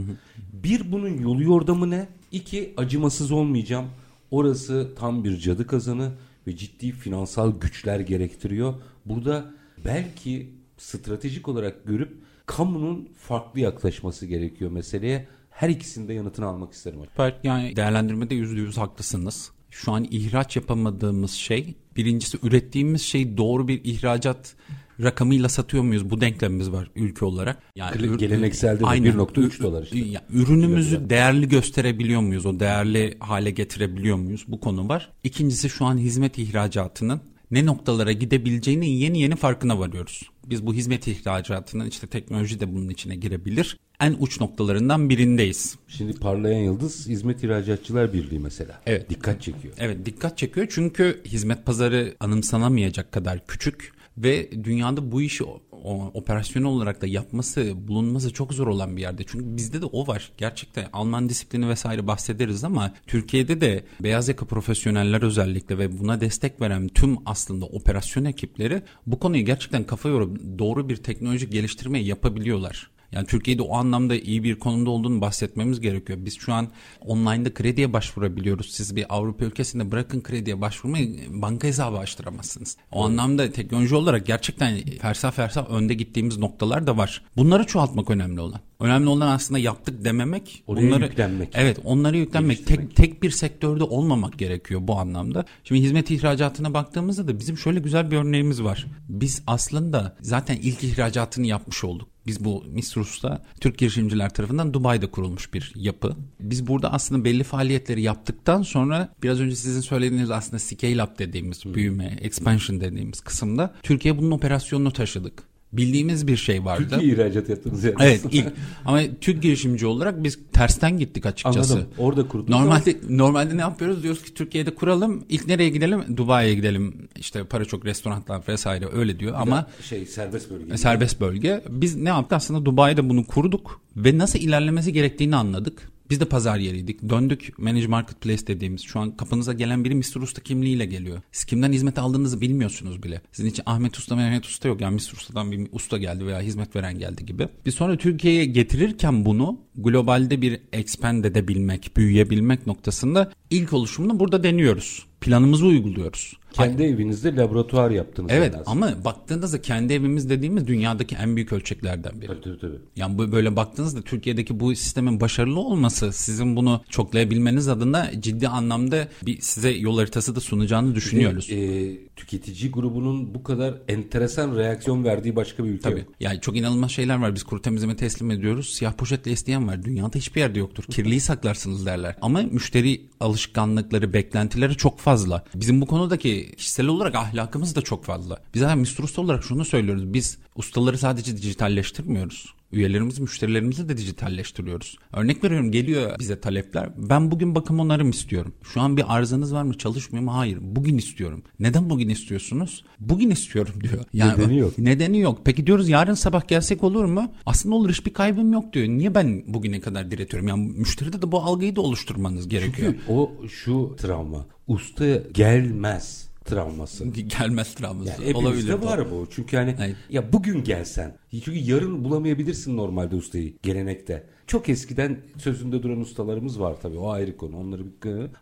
Bir 0.54 0.92
bunun 0.92 1.18
yolu 1.18 1.44
yordamı 1.44 1.90
ne? 1.90 2.08
İki 2.32 2.74
acımasız 2.78 3.32
olmayacağım. 3.32 3.86
Orası 4.32 4.92
tam 4.96 5.24
bir 5.24 5.38
cadı 5.38 5.68
kazanı 5.68 6.12
ve 6.48 6.56
ciddi 6.56 6.92
finansal 6.92 7.60
güçler 7.60 8.00
gerektiriyor. 8.00 8.74
Burada 9.06 9.52
belki 9.86 10.54
stratejik 10.78 11.48
olarak 11.48 11.86
görüp 11.86 12.18
kamunun 12.46 13.10
farklı 13.18 13.60
yaklaşması 13.60 14.26
gerekiyor 14.26 14.72
meseleye. 14.72 15.28
Her 15.64 15.70
ikisinde 15.70 16.14
yanıtını 16.14 16.46
almak 16.46 16.74
isterim. 16.74 17.00
Süper. 17.10 17.36
Yani 17.44 17.76
değerlendirmede 17.76 18.36
yüzde 18.36 18.60
yüz 18.60 18.78
haklısınız. 18.78 19.52
Şu 19.70 19.92
an 19.92 20.08
ihraç 20.12 20.56
yapamadığımız 20.56 21.32
şey 21.32 21.76
birincisi 21.96 22.38
ürettiğimiz 22.44 23.02
şey 23.02 23.38
doğru 23.38 23.68
bir 23.68 23.82
ihracat 23.84 24.56
rakamıyla 25.04 25.50
satıyor 25.50 25.84
muyuz? 25.84 26.10
Bu 26.10 26.22
denklemimiz 26.22 26.72
var 26.72 26.92
ülke 26.96 27.26
olarak. 27.26 27.64
Yani 27.76 28.18
gelenekselde 28.18 28.80
de 28.80 28.86
Aynen. 28.86 29.14
1.3 29.14 29.64
dolar 29.64 29.84
işte. 29.84 30.00
Ya, 30.00 30.22
ürünümüzü 30.30 31.10
değerli 31.10 31.50
gösterebiliyor 31.50 32.22
muyuz? 32.22 32.46
O 32.46 32.60
değerli 32.60 33.18
hale 33.20 33.52
getirebiliyor 33.52 34.18
muyuz? 34.18 34.46
Bu 34.48 34.60
konu 34.60 34.90
var. 34.90 35.12
İkincisi 35.24 35.70
şu 35.70 35.86
an 35.86 35.98
hizmet 35.98 36.38
ihracatının 36.38 37.22
ne 37.52 37.66
noktalara 37.66 38.12
gidebileceğinin 38.12 38.86
yeni 38.86 39.22
yeni 39.22 39.36
farkına 39.36 39.80
varıyoruz. 39.80 40.33
Biz 40.50 40.66
bu 40.66 40.74
hizmet 40.74 41.08
ihracatının 41.08 41.90
işte 41.90 42.08
teknoloji 42.08 42.60
de 42.60 42.76
bunun 42.76 42.90
içine 42.90 43.16
girebilir. 43.16 43.78
En 44.00 44.16
uç 44.20 44.42
noktalarından 44.42 45.10
birindeyiz. 45.10 45.76
Şimdi 45.88 46.20
parlayan 46.20 46.60
yıldız 46.60 47.08
Hizmet 47.08 47.44
İhracatçılar 47.44 48.14
Birliği 48.14 48.40
mesela. 48.40 48.82
Evet. 48.86 49.10
Dikkat 49.10 49.42
çekiyor. 49.42 49.74
Evet 49.78 50.06
dikkat 50.06 50.38
çekiyor 50.38 50.68
çünkü 50.70 51.22
hizmet 51.26 51.66
pazarı 51.66 52.16
anımsanamayacak 52.20 53.12
kadar 53.12 53.48
küçük 53.48 53.94
ve 54.18 54.64
dünyada 54.64 55.12
bu 55.12 55.22
işi 55.22 55.44
o- 55.84 56.12
operasyonel 56.14 56.68
olarak 56.70 57.02
da 57.02 57.08
yapması, 57.08 57.88
bulunması 57.88 58.34
çok 58.34 58.54
zor 58.54 58.68
olan 58.68 58.98
bir 58.98 59.02
yerde. 59.02 59.24
Çünkü 59.28 59.58
bizde 59.58 59.82
de 59.82 59.86
o 59.86 60.08
var. 60.08 60.32
Gerçekten 60.38 60.86
Alman 60.94 61.30
disiplini 61.30 61.70
vesaire 61.70 62.08
bahsederiz 62.08 62.64
ama 62.64 62.94
Türkiye'de 63.08 63.62
de 63.62 63.84
beyaz 64.00 64.28
yaka 64.28 64.46
profesyoneller 64.46 65.22
özellikle 65.22 65.78
ve 65.78 66.00
buna 66.00 66.22
destek 66.22 66.62
veren 66.62 66.88
tüm 66.88 67.18
aslında 67.26 67.66
operasyon 67.66 68.26
ekipleri 68.26 68.82
bu 69.08 69.20
konuyu 69.20 69.46
gerçekten 69.46 69.84
kafa 69.84 70.10
yorup 70.10 70.60
doğru 70.60 70.90
bir 70.90 70.96
teknoloji 70.96 71.50
geliştirmeyi 71.50 72.08
yapabiliyorlar. 72.08 72.90
Yani 73.14 73.28
Türkiye'de 73.28 73.62
o 73.62 73.76
anlamda 73.76 74.16
iyi 74.16 74.44
bir 74.44 74.60
konumda 74.60 74.90
olduğunu 74.90 75.22
bahsetmemiz 75.22 75.82
gerekiyor. 75.82 76.20
Biz 76.22 76.38
şu 76.40 76.54
an 76.54 76.68
online'da 77.02 77.54
krediye 77.54 77.94
başvurabiliyoruz. 77.94 78.72
Siz 78.72 78.96
bir 78.96 79.06
Avrupa 79.16 79.46
ülkesinde 79.46 79.92
bırakın 79.92 80.22
krediye 80.22 80.62
başvurmayı 80.62 81.20
banka 81.30 81.68
hesabı 81.68 81.98
açtıramazsınız. 81.98 82.78
O 82.92 83.06
anlamda 83.06 83.52
teknoloji 83.52 83.96
olarak 83.96 84.26
gerçekten 84.26 84.78
fersah 85.02 85.32
fersah 85.32 85.70
önde 85.70 85.94
gittiğimiz 85.94 86.38
noktalar 86.38 86.88
da 86.88 86.98
var. 86.98 87.22
Bunları 87.38 87.66
çoğaltmak 87.66 88.10
önemli 88.10 88.42
olan. 88.42 88.60
Önemli 88.80 89.10
olan 89.10 89.28
aslında 89.28 89.60
yaptık 89.60 90.06
dememek. 90.06 90.64
Oraya 90.68 90.88
bunları, 90.88 91.04
yüklenmek. 91.04 91.50
Evet 91.54 91.80
onları 91.84 92.18
yüklenmek. 92.18 92.58
Geliştirmek. 92.58 92.96
Tek, 92.96 93.12
tek 93.12 93.24
bir 93.24 93.32
sektörde 93.32 93.84
olmamak 93.84 94.40
gerekiyor 94.40 94.82
bu 94.84 95.00
anlamda. 95.00 95.46
Şimdi 95.64 95.82
hizmet 95.82 96.12
ihracatına 96.12 96.74
baktığımızda 96.74 97.28
da 97.28 97.40
bizim 97.40 97.58
şöyle 97.58 97.80
güzel 97.80 98.12
bir 98.12 98.18
örneğimiz 98.18 98.64
var. 98.64 98.88
Biz 99.10 99.44
aslında 99.48 100.18
zaten 100.22 100.56
ilk 100.56 100.84
ihracatını 100.84 101.48
yapmış 101.48 101.84
olduk. 101.84 102.13
Biz 102.28 102.46
bu 102.46 102.64
Misrus'ta 102.68 103.44
Türk 103.62 103.78
girişimciler 103.78 104.34
tarafından 104.34 104.74
Dubai'de 104.74 105.12
kurulmuş 105.12 105.54
bir 105.54 105.74
yapı. 105.76 106.16
Biz 106.40 106.68
burada 106.68 106.94
aslında 106.94 107.24
belli 107.24 107.44
faaliyetleri 107.44 108.02
yaptıktan 108.02 108.62
sonra 108.62 109.14
biraz 109.24 109.40
önce 109.40 109.56
sizin 109.56 109.82
söylediğiniz 109.82 110.32
aslında 110.32 110.60
scale 110.60 111.04
up 111.04 111.20
dediğimiz 111.20 111.66
büyüme, 111.66 112.18
expansion 112.22 112.82
dediğimiz 112.82 113.22
kısımda 113.22 113.74
Türkiye 113.84 114.18
bunun 114.18 114.32
operasyonunu 114.32 114.92
taşıdık. 114.92 115.53
Bildiğimiz 115.74 116.28
bir 116.28 116.38
şey 116.38 116.66
vardı. 116.66 116.88
Türkiye 116.90 117.14
ihracat 117.14 117.50
yaptınız 117.50 117.84
yani. 117.84 117.96
Evet 118.00 118.22
ilk 118.32 118.46
ama 118.86 119.00
Türk 119.22 119.42
girişimci 119.42 119.86
olarak 119.86 120.24
biz 120.24 120.40
tersten 120.54 120.98
gittik 120.98 121.26
açıkçası. 121.26 121.74
Anladım. 121.74 121.90
Orada 121.98 122.28
kurdunuz. 122.28 122.50
Normalde 122.50 122.96
normalde 123.10 123.58
ne 123.58 123.62
yapıyoruz? 123.62 124.04
Diyoruz 124.04 124.24
ki 124.24 124.34
Türkiye'de 124.34 124.76
kuralım. 124.76 125.26
İlk 125.30 125.48
nereye 125.48 125.70
gidelim? 125.70 126.18
Dubai'ye 126.18 126.56
gidelim. 126.56 127.08
İşte 127.16 127.44
para 127.44 127.66
çok 127.66 127.86
restoranlar 127.86 128.42
vesaire 128.48 128.86
öyle 128.94 129.20
diyor 129.20 129.34
ama 129.36 129.68
şey 129.82 130.06
serbest 130.06 130.52
bölge. 130.52 130.78
serbest 130.78 131.22
bölge. 131.22 131.64
Biz 131.70 131.96
ne 131.96 132.10
yaptık? 132.10 132.34
Aslında 132.34 132.66
Dubai'de 132.66 133.10
bunu 133.10 133.26
kurduk 133.26 133.82
ve 133.96 134.18
nasıl 134.18 134.40
ilerlemesi 134.40 134.94
gerektiğini 134.94 135.36
anladık. 135.36 135.93
Biz 136.10 136.20
de 136.20 136.26
pazar 136.26 136.58
yeriydik. 136.58 137.10
Döndük 137.10 137.60
Manage 137.60 137.88
Marketplace 137.88 138.48
dediğimiz. 138.48 138.82
Şu 138.82 139.00
an 139.00 139.18
kapınıza 139.18 139.54
gelen 139.54 139.84
biri 139.84 139.96
Mr. 139.96 140.22
Usta 140.22 140.42
kimliğiyle 140.42 140.86
geliyor. 140.86 141.22
Siz 141.32 141.46
kimden 141.46 141.72
hizmet 141.72 141.98
aldığınızı 141.98 142.42
bilmiyorsunuz 142.42 143.04
bile. 143.04 143.22
Sizin 143.32 143.50
için 143.50 143.64
Ahmet 143.66 143.98
Usta, 143.98 144.16
Mehmet 144.16 144.46
Usta 144.46 144.68
yok. 144.68 144.82
Yani 144.82 144.96
Mr. 144.96 145.14
Usta'dan 145.14 145.52
bir 145.52 145.68
usta 145.72 145.98
geldi 145.98 146.26
veya 146.26 146.42
hizmet 146.42 146.76
veren 146.76 147.00
geldi 147.00 147.26
gibi. 147.26 147.48
Biz 147.66 147.76
sonra 147.76 147.98
Türkiye'ye 147.98 148.46
getirirken 148.46 149.26
bunu 149.26 149.60
globalde 149.76 150.42
bir 150.42 150.62
expand 150.74 151.26
edebilmek, 151.26 151.98
büyüyebilmek 151.98 152.68
noktasında 152.68 153.32
ilk 153.54 153.74
oluşumunu 153.74 154.20
burada 154.20 154.44
deniyoruz. 154.44 155.06
Planımızı 155.22 155.66
uyguluyoruz. 155.66 156.34
Kendi 156.54 156.84
evinizde 156.84 157.36
laboratuvar 157.36 157.92
yaptınız. 157.92 158.32
Evet 158.34 158.54
yani 158.54 158.64
ama 158.66 159.06
baktığınızda 159.06 159.62
kendi 159.62 159.94
evimiz 159.94 160.30
dediğimiz 160.30 160.68
dünyadaki 160.68 161.16
en 161.16 161.36
büyük 161.36 161.54
ölçeklerden 161.54 162.22
biri. 162.22 162.28
Tabii 162.28 162.42
tabii. 162.42 162.60
tabii. 162.60 162.78
Yani 162.96 163.32
böyle 163.32 163.56
baktığınızda 163.56 164.02
Türkiye'deki 164.02 164.60
bu 164.60 164.76
sistemin 164.76 165.22
başarılı 165.22 165.60
olması 165.60 166.14
sizin 166.14 166.56
bunu 166.56 166.82
çoklayabilmeniz 166.90 167.68
adına 167.68 168.12
ciddi 168.20 168.48
anlamda 168.48 169.08
bir 169.26 169.42
size 169.42 169.70
yol 169.72 169.98
haritası 169.98 170.36
da 170.36 170.40
sunacağını 170.40 170.96
düşünüyoruz. 170.96 171.50
E, 171.52 171.98
tüketici 172.16 172.72
grubunun 172.72 173.36
bu 173.36 173.44
kadar 173.44 173.76
enteresan 173.88 174.56
reaksiyon 174.56 175.04
verdiği 175.04 175.36
başka 175.36 175.64
bir 175.64 175.70
ülke 175.70 175.82
Tabii. 175.82 176.00
yok. 176.00 176.10
Yani 176.20 176.42
çok 176.42 176.58
inanılmaz 176.58 176.92
şeyler 176.92 177.18
var. 177.18 177.36
Biz 177.36 177.44
kuru 177.44 177.62
temizleme 177.62 177.96
teslim 177.96 178.32
ediyoruz. 178.32 178.70
Siyah 178.70 178.94
poşetle 178.94 179.32
isteyen 179.32 179.68
var. 179.68 179.84
Dünyada 179.84 180.18
hiçbir 180.18 180.42
yerde 180.42 180.60
yoktur. 180.60 180.84
Kirliyi 180.84 181.20
saklarsınız 181.20 181.86
derler. 181.86 182.16
Ama 182.22 182.42
müşteri 182.42 183.02
alışkanlıkları, 183.44 184.14
beklentileri 184.14 184.78
çok 184.78 185.00
fazla. 185.00 185.44
Bizim 185.56 185.82
bu 185.82 185.88
konudaki 185.88 186.56
kişisel 186.58 186.88
olarak 186.88 187.16
ahlakımız 187.16 187.76
da 187.76 187.82
çok 187.82 188.06
fazla. 188.06 188.40
Biz 188.54 188.62
zaten 188.62 188.78
Mr. 188.78 189.04
Usta 189.04 189.22
olarak 189.22 189.44
şunu 189.44 189.66
söylüyoruz. 189.66 190.14
Biz 190.14 190.38
ustaları 190.56 190.98
sadece 190.98 191.38
dijitalleştirmiyoruz. 191.38 192.54
Üyelerimiz, 192.74 193.20
müşterilerimizi 193.20 193.90
de 193.90 193.98
dijitalleştiriyoruz. 193.98 194.98
Örnek 195.14 195.44
veriyorum 195.44 195.72
geliyor 195.72 196.20
bize 196.20 196.40
talepler. 196.40 196.90
Ben 196.98 197.32
bugün 197.32 197.56
bakım 197.56 197.80
onarım 197.80 198.10
istiyorum. 198.10 198.54
Şu 198.64 198.82
an 198.82 198.98
bir 198.98 199.16
arızanız 199.16 199.54
var 199.54 199.64
mı? 199.64 199.78
Çalışmıyor 199.78 200.24
mu? 200.26 200.34
Hayır. 200.36 200.58
Bugün 200.62 200.98
istiyorum. 200.98 201.44
Neden 201.60 201.90
bugün 201.90 202.10
istiyorsunuz? 202.10 202.86
Bugün 203.00 203.30
istiyorum 203.30 203.74
diyor. 203.82 204.04
Yani, 204.14 204.40
nedeni 204.42 204.58
yok. 204.58 204.78
Nedeni 204.78 205.20
yok. 205.20 205.42
Peki 205.46 205.68
diyoruz 205.68 205.90
yarın 205.90 206.14
sabah 206.14 206.48
gelsek 206.48 206.84
olur 206.84 207.06
mu? 207.06 207.32
Aslında 207.46 207.76
olur 207.76 207.90
hiçbir 207.90 208.14
kaybım 208.14 208.54
yok 208.54 208.74
diyor. 208.74 208.88
Niye 208.88 209.16
ben 209.16 209.44
bugüne 209.48 209.80
kadar 209.80 210.12
diretiyorum? 210.12 210.48
Yani 210.48 210.72
müşteride 210.76 211.22
de 211.22 211.32
bu 211.32 211.40
algıyı 211.42 211.76
da 211.76 211.82
oluşturmanız 211.82 212.48
gerekiyor. 212.50 212.94
Çünkü 212.94 213.12
o 213.14 213.32
şu 213.50 213.96
travma. 213.98 214.46
Usta 214.68 215.06
gelmez 215.34 216.30
travması. 216.46 217.06
Gelmez 217.06 217.76
travması. 217.76 218.10
Yani 218.10 218.26
hepimizde 218.26 218.82
var 218.82 219.12
bu. 219.12 219.28
Çünkü 219.30 219.58
hani 219.58 219.76
evet. 219.80 219.96
ya 220.10 220.34
bugün 220.34 220.64
gelsen. 220.64 221.18
Çünkü 221.32 221.56
yarın 221.56 222.04
bulamayabilirsin 222.04 222.78
normalde 222.78 223.16
ustayı 223.16 223.54
gelenekte. 223.64 224.24
Çok 224.48 224.70
eskiden 224.70 225.18
sözünde 225.38 225.84
duran 225.84 226.00
ustalarımız 226.00 226.60
var 226.60 226.76
tabii 226.82 226.98
o 226.98 227.10
ayrı 227.10 227.38
konu 227.38 227.58
onları 227.58 227.86
bir 227.86 227.94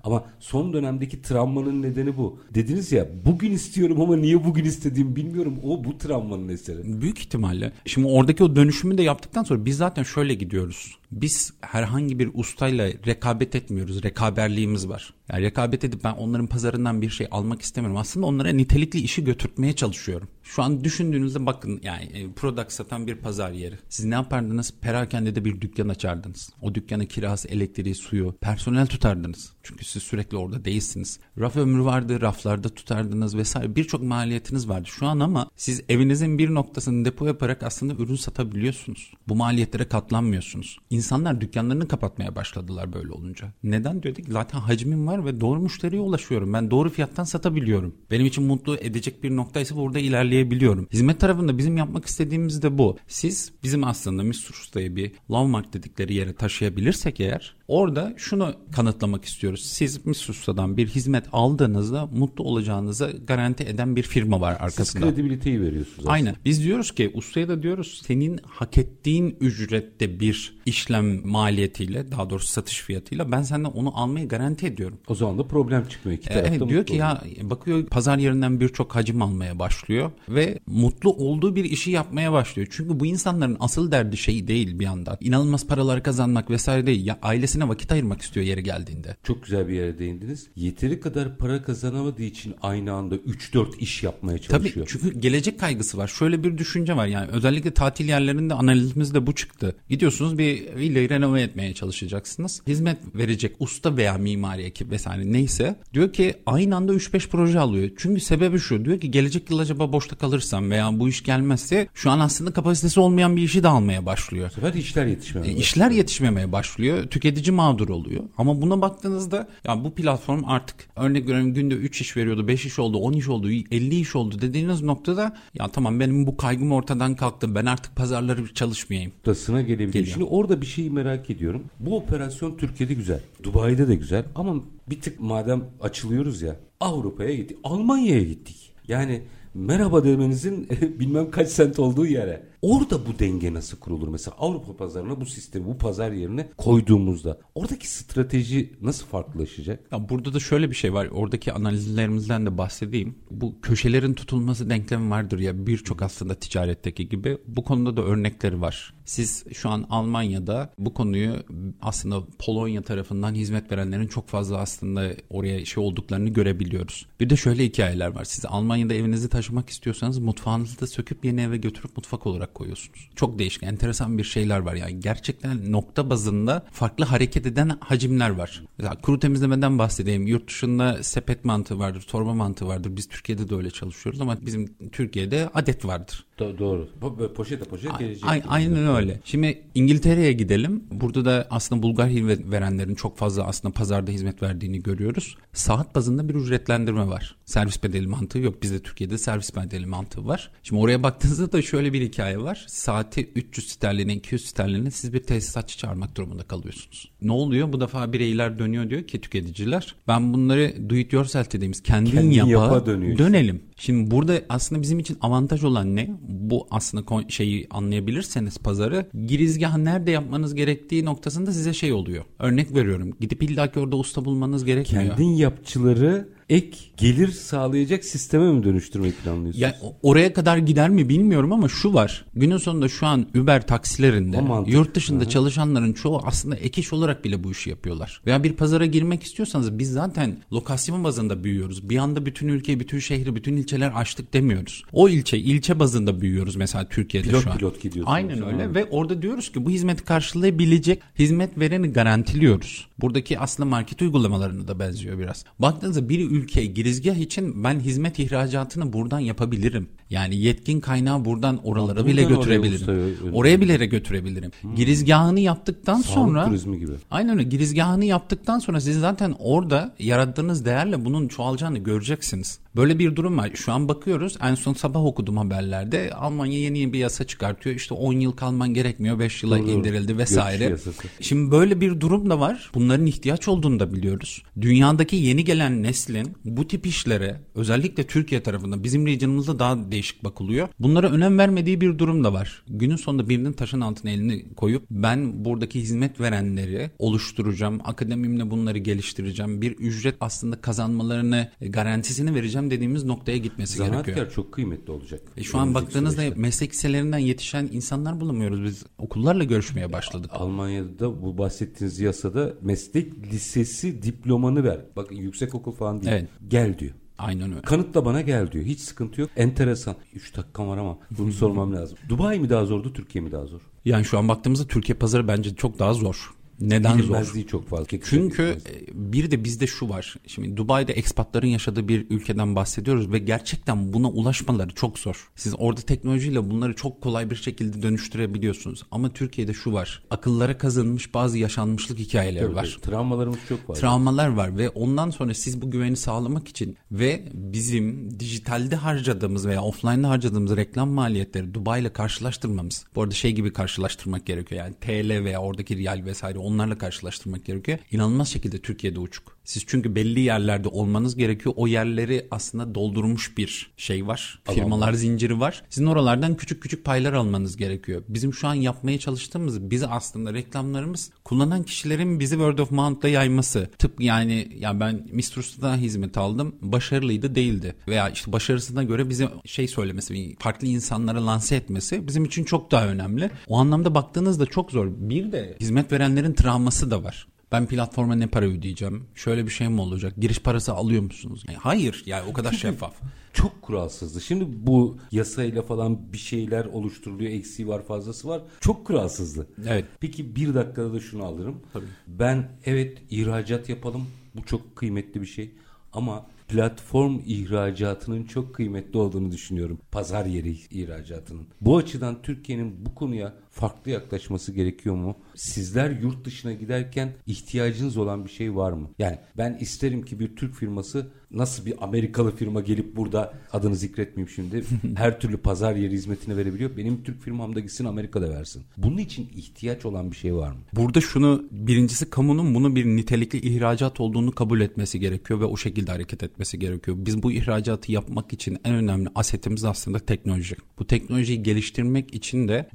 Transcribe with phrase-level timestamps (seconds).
[0.04, 2.40] ama son dönemdeki travmanın nedeni bu.
[2.54, 7.02] Dediniz ya bugün istiyorum ama niye bugün istediğimi bilmiyorum o bu travmanın eseri.
[7.02, 7.72] Büyük ihtimalle.
[7.86, 11.01] Şimdi oradaki o dönüşümü de yaptıktan sonra biz zaten şöyle gidiyoruz.
[11.12, 14.04] Biz herhangi bir ustayla rekabet etmiyoruz.
[14.04, 15.14] Rekaberliğimiz var.
[15.32, 17.98] Yani rekabet edip ben onların pazarından bir şey almak istemiyorum.
[17.98, 20.28] Aslında onlara nitelikli işi götürtmeye çalışıyorum.
[20.44, 23.76] Şu an düşündüğünüzde bakın yani e, product satan bir pazar yeri.
[23.90, 24.74] Siz ne yapardınız?
[24.82, 26.50] Perakende bir dükkan açardınız.
[26.62, 29.54] O dükkanın kirası, elektriği, suyu, personel tutardınız.
[29.64, 31.20] Çünkü siz sürekli orada değilsiniz.
[31.40, 33.76] Raf ömrü vardı, raflarda tutardınız vesaire.
[33.76, 34.88] Birçok maliyetiniz vardı.
[34.88, 39.14] Şu an ama siz evinizin bir noktasını depo yaparak aslında ürün satabiliyorsunuz.
[39.28, 40.80] Bu maliyetlere katlanmıyorsunuz.
[41.02, 43.54] İnsanlar dükkanlarını kapatmaya başladılar böyle olunca.
[43.64, 44.26] Neden diyorduk?
[44.30, 46.54] Zaten hacmim var ve doğru müşteriye ulaşıyorum.
[46.54, 47.96] Ben doğru fiyattan satabiliyorum.
[48.12, 50.88] Benim için mutlu edecek bir noktaysa burada ilerleyebiliyorum.
[50.94, 52.98] Hizmet tarafında bizim yapmak istediğimiz de bu.
[53.08, 54.50] Siz bizim aslında Mr.
[54.50, 59.66] Usta'yı bir Love dedikleri yere taşıyabilirsek eğer orada şunu kanıtlamak istiyoruz.
[59.66, 60.30] Siz Mr.
[60.30, 65.06] Usta'dan bir hizmet aldığınızda mutlu olacağınıza garanti eden bir firma var arkasında.
[65.06, 66.12] Siz kredibiliteyi veriyorsunuz aslında.
[66.12, 66.36] Aynen.
[66.46, 72.48] Biz diyoruz ki ustaya da diyoruz senin hak ettiğin ücrette bir işlem maliyetiyle daha doğrusu
[72.48, 74.98] satış fiyatıyla ben senden onu almayı garanti ediyorum.
[75.08, 76.50] O zaman da problem çıkmıyor iki tarafta.
[76.50, 81.64] Evet diyor ki ya bakıyor pazar yerinden birçok hacim almaya başlıyor ve mutlu olduğu bir
[81.64, 82.68] işi yapmaya başlıyor.
[82.72, 85.18] Çünkü bu insanların asıl derdi şey değil bir anda.
[85.22, 87.06] İnanılmaz paralar kazanmak vesaire değil.
[87.06, 89.16] Ya ailesine vakit ayırmak istiyor yeri geldiğinde.
[89.24, 90.48] Çok güzel bir yere değindiniz.
[90.56, 94.86] Yeteri kadar para kazanamadığı için aynı anda 3-4 iş yapmaya çalışıyor.
[94.86, 96.08] Tabii çünkü gelecek kaygısı var.
[96.08, 99.76] Şöyle bir düşünce var yani özellikle tatil yerlerinde analizimizde bu çıktı.
[99.90, 102.62] Gidiyorsunuz bir villayı renove etmeye çalışacaksınız.
[102.68, 107.90] Hizmet verecek usta veya mimari ekip vesaire neyse diyor ki aynı anda 3-5 proje alıyor.
[107.98, 112.12] Çünkü sebebi şu diyor ki gelecek yıl acaba boşta kalırsam veya bu iş gelmezse şu
[112.12, 114.50] an aslında kapasitesi olmayan bir işi de almaya başlıyor.
[114.50, 117.04] Bu sefer işler yetişmemeye e, İşler yetişmemeye başlıyor.
[117.04, 118.24] Tüketici mağdur oluyor.
[118.38, 122.80] Ama buna baktığınızda ya bu platform artık örnek veriyorum günde 3 iş veriyordu, 5 iş
[122.80, 127.16] oldu, 10 iş oldu, 50 iş oldu dediğiniz noktada ya tamam benim bu kaygım ortadan
[127.16, 127.56] kalktı.
[127.56, 129.12] Ben artık pazarları çalışmayayım.
[129.12, 130.06] Noktasına gelebiliyor.
[130.06, 131.64] Şimdi orada bir şeyi merak ediyorum.
[131.80, 133.22] Bu operasyon Türkiye'de güzel.
[133.44, 137.58] Dubai'de de güzel ama bir tık madem açılıyoruz ya Avrupa'ya gittik.
[137.64, 138.72] Almanya'ya gittik.
[138.88, 139.22] Yani
[139.54, 140.70] merhaba demenizin
[141.00, 142.44] bilmem kaç sent olduğu yere.
[142.62, 144.08] Orada bu denge nasıl kurulur?
[144.08, 149.80] Mesela Avrupa pazarına bu sistemi, bu pazar yerine koyduğumuzda oradaki strateji nasıl farklılaşacak?
[149.92, 151.08] Ya burada da şöyle bir şey var.
[151.12, 153.16] Oradaki analizlerimizden de bahsedeyim.
[153.32, 157.38] Bu köşelerin tutulması denklemi vardır ya birçok aslında ticaretteki gibi.
[157.48, 158.94] Bu konuda da örnekleri var.
[159.12, 161.36] Siz şu an Almanya'da bu konuyu
[161.82, 167.06] aslında Polonya tarafından hizmet verenlerin çok fazla aslında oraya şey olduklarını görebiliyoruz.
[167.20, 168.24] Bir de şöyle hikayeler var.
[168.24, 173.10] Siz Almanya'da evinizi taşımak istiyorsanız mutfağınızı da söküp yeni eve götürüp mutfak olarak koyuyorsunuz.
[173.16, 175.00] Çok değişik, enteresan bir şeyler var yani.
[175.00, 178.64] Gerçekten nokta bazında farklı hareket eden hacimler var.
[178.78, 180.28] Mesela kuru temizlemeden bahsedeyim.
[180.28, 182.96] Yurt dışında sepet mantığı vardır, torba mantığı vardır.
[182.96, 186.26] Biz Türkiye'de de öyle çalışıyoruz ama bizim Türkiye'de adet vardır.
[186.42, 186.90] Do- doğru.
[187.02, 188.24] Po- poşete poşet gelecek.
[188.26, 189.20] A- aynen öyle.
[189.24, 190.84] Şimdi İngiltere'ye gidelim.
[190.92, 195.38] Burada da aslında Bulgar hizmet verenlerin çok fazla aslında pazarda hizmet verdiğini görüyoruz.
[195.54, 197.36] Saat bazında bir ücretlendirme var.
[197.46, 198.64] Servis bedeli mantığı yok.
[198.64, 200.52] Bizde Türkiye'de servis bedeli mantığı var.
[200.64, 202.66] Şimdi oraya baktığınızda da şöyle bir hikaye var.
[202.68, 207.12] Saati 300 sterline 200 sterline siz bir tesisatçı çağırmak durumunda kalıyorsunuz.
[207.22, 207.74] Ne oluyor?
[207.74, 209.96] Bu defa bireyler dönüyor diyor ki tüketiciler.
[210.08, 212.86] Ben bunları do it yourself dediğimiz kendin, kendin yapa, yapa
[213.18, 213.62] dönelim.
[213.82, 216.10] Şimdi burada aslında bizim için avantaj olan ne?
[216.30, 222.24] Bu aslında şeyi anlayabilirseniz pazarı girizgah nerede yapmanız gerektiği noktasında size şey oluyor.
[222.40, 223.14] Örnek veriyorum.
[223.20, 225.08] Gidip illaki orada usta bulmanız gerekmiyor.
[225.08, 229.62] Kendin yapçıları ek gelir sağlayacak sisteme mi dönüştürmeyi planlıyorsunuz?
[229.62, 232.26] Ya oraya kadar gider mi bilmiyorum ama şu var.
[232.36, 235.30] Günün sonunda şu an Uber taksilerinde yurt dışında Hı-hı.
[235.30, 238.22] çalışanların çoğu aslında ek iş olarak bile bu işi yapıyorlar.
[238.26, 241.90] Veya bir pazara girmek istiyorsanız biz zaten lokasyon bazında büyüyoruz.
[241.90, 244.84] Bir anda bütün ülkeyi, bütün şehri, bütün ilçeler açtık demiyoruz.
[244.94, 247.58] O ilçe, ilçe bazında büyüyoruz mesela Türkiye'de pilot, şu an.
[247.58, 248.16] Pilot gidiyorsunuz.
[248.16, 252.88] Aynen öyle ve orada diyoruz ki bu hizmeti karşılayabilecek hizmet vereni garantiliyoruz.
[253.00, 255.46] Buradaki aslında market uygulamalarına da benziyor biraz.
[255.60, 259.90] Baktığınızda bir ülkeye girizgah için ben hizmet ihracatını buradan yapabilirim.
[260.12, 262.88] Yani yetkin kaynağı buradan oralara Buradan bile oraya götürebilirim.
[262.88, 264.52] uluslararası- Oraya bile götürebilirim.
[264.76, 266.92] Girizgahını yaptıktan Sağlık sonra turizmi gibi.
[267.12, 267.44] Aynen öyle.
[267.50, 272.60] Girizgahını yaptıktan sonra siz zaten orada yarattığınız değerle bunun çoğalacağını göreceksiniz.
[272.76, 273.52] Böyle bir durum var.
[273.54, 274.38] Şu an bakıyoruz.
[274.42, 276.12] En son sabah okudum haberlerde.
[276.14, 277.76] Almanya yeni bir yasa çıkartıyor.
[277.76, 279.20] İşte 10 yıl kalman gerekmiyor.
[279.20, 280.78] 5 yıla Doğru, indirildi vesaire.
[281.22, 282.72] Şimdi böyle bir durum da var.
[282.74, 284.44] Bunların ihtiyaç olduğunu da biliyoruz.
[284.62, 290.68] Dünyadaki yeni gelen neslin bu tip işlere özellikle Türkiye tarafında bizim regionımızda daha değişik bakılıyor.
[290.80, 292.64] Bunlara önem vermediği bir durum da var.
[292.68, 297.80] Günün sonunda birinin taşın altına elini koyup ben buradaki hizmet verenleri oluşturacağım.
[297.84, 299.62] Akademimle bunları geliştireceğim.
[299.62, 304.04] Bir ücret aslında kazanmalarını garantisini vereceğim dediğimiz noktaya gitmesi gerekiyor.
[304.04, 305.22] Zanaatkar çok kıymetli olacak.
[305.38, 306.42] E şu an baktığınızda süreçte.
[306.42, 308.64] meslek liselerinden yetişen insanlar bulamıyoruz.
[308.64, 310.32] Biz okullarla görüşmeye başladık.
[310.34, 314.80] Almanya'da bu bahsettiğiniz yasada meslek lisesi diplomanı ver.
[314.96, 316.14] Bakın yüksek okul falan değil.
[316.14, 316.30] Evet.
[316.48, 316.94] Gel diyor.
[317.22, 317.62] Aynen öyle.
[317.62, 318.66] Kanıtla bana gel diyor.
[318.66, 319.30] Hiç sıkıntı yok.
[319.36, 319.96] Enteresan.
[320.14, 321.98] 3 dakikam var ama bunu sormam lazım.
[322.10, 323.62] Dubai mi daha zordu, Türkiye mi daha zor?
[323.86, 326.34] Yani şu an baktığımızda Türkiye pazarı bence çok daha zor.
[326.62, 327.00] Neden zor?
[327.00, 327.86] Bilinmezliği çok fazla.
[328.04, 330.16] Çünkü e, bir de bizde şu var.
[330.28, 335.30] Şimdi Dubai'de ekspatların yaşadığı bir ülkeden bahsediyoruz ve gerçekten buna ulaşmaları çok zor.
[335.36, 338.84] Siz orada teknolojiyle bunları çok kolay bir şekilde dönüştürebiliyorsunuz.
[338.92, 340.04] Ama Türkiye'de şu var.
[340.10, 342.78] Akıllara kazınmış bazı yaşanmışlık hikayeleri Tabii, var.
[342.82, 342.92] tabii.
[342.92, 343.82] Travmalarımız çok fazla.
[343.82, 349.62] Travmalar var ve ondan sonra siz bu güveni sağlamak için ve bizim dijitalde harcadığımız veya
[349.64, 352.86] offline'da harcadığımız reklam maliyetleri Dubai ile karşılaştırmamız.
[352.96, 354.62] Bu arada şey gibi karşılaştırmak gerekiyor.
[354.66, 357.80] Yani TL veya oradaki riyal vesaire onlarla karşılaştırmak gerekiyor.
[357.92, 359.38] İnanılmaz şekilde Türkiye'de uçuk.
[359.44, 361.56] Siz çünkü belli yerlerde olmanız gerekiyor.
[361.58, 364.42] O yerleri aslında doldurmuş bir şey var.
[364.48, 365.64] Alan Firmalar zinciri var.
[365.70, 368.04] Sizin oralardan küçük küçük paylar almanız gerekiyor.
[368.08, 373.70] Bizim şu an yapmaya çalıştığımız bizi aslında reklamlarımız kullanan kişilerin bizi word of mouth'la yayması.
[373.78, 375.08] Tıp yani ya ben.
[375.38, 376.56] Usta'dan hizmet aldım.
[376.62, 377.76] Başarılıydı değildi.
[377.88, 382.88] Veya işte başarısına göre bize şey söylemesi, farklı insanlara lanse etmesi bizim için çok daha
[382.88, 383.32] önemli.
[383.48, 384.88] O anlamda baktığınızda çok zor.
[384.90, 387.28] Bir de hizmet verenlerin travması da var.
[387.52, 389.08] Ben platforma ne para ödeyeceğim?
[389.16, 390.14] Şöyle bir şey mi olacak?
[390.18, 391.44] Giriş parası alıyor musunuz?
[391.48, 392.94] Yani hayır yani o kadar şeffaf.
[393.34, 394.22] Çok kuralsızdı.
[394.22, 397.32] Şimdi bu yasayla falan bir şeyler oluşturuluyor.
[397.32, 398.42] Eksiği var fazlası var.
[398.60, 399.48] Çok kuralsızdı.
[399.68, 399.86] Evet.
[400.00, 401.62] Peki bir dakikada da şunu alırım.
[402.08, 404.08] Ben evet ihracat yapalım.
[404.36, 405.52] Bu çok kıymetli bir şey.
[405.94, 409.80] Ama platform ihracatının çok kıymetli olduğunu düşünüyorum.
[409.92, 411.48] Pazar yeri ihracatının.
[411.62, 415.18] Bu açıdan Türkiye'nin bu konuya farklı yaklaşması gerekiyor mu?
[415.36, 418.90] Sizler yurt dışına giderken ihtiyacınız olan bir şey var mı?
[419.00, 424.30] Yani ben isterim ki bir Türk firması nasıl bir Amerikalı firma gelip burada adını zikretmeyeyim
[424.30, 424.64] şimdi
[424.96, 426.78] her türlü pazar yeri hizmetini verebiliyor.
[426.78, 428.64] Benim Türk firmam da gitsin Amerika'da versin.
[428.78, 430.60] Bunun için ihtiyaç olan bir şey var mı?
[430.74, 435.92] Burada şunu birincisi kamunun bunu bir nitelikli ihracat olduğunu kabul etmesi gerekiyor ve o şekilde
[435.92, 436.98] hareket etmesi gerekiyor.
[437.00, 440.56] Biz bu ihracatı yapmak için en önemli asetimiz aslında teknoloji.
[440.80, 442.70] Bu teknolojiyi geliştirmek için de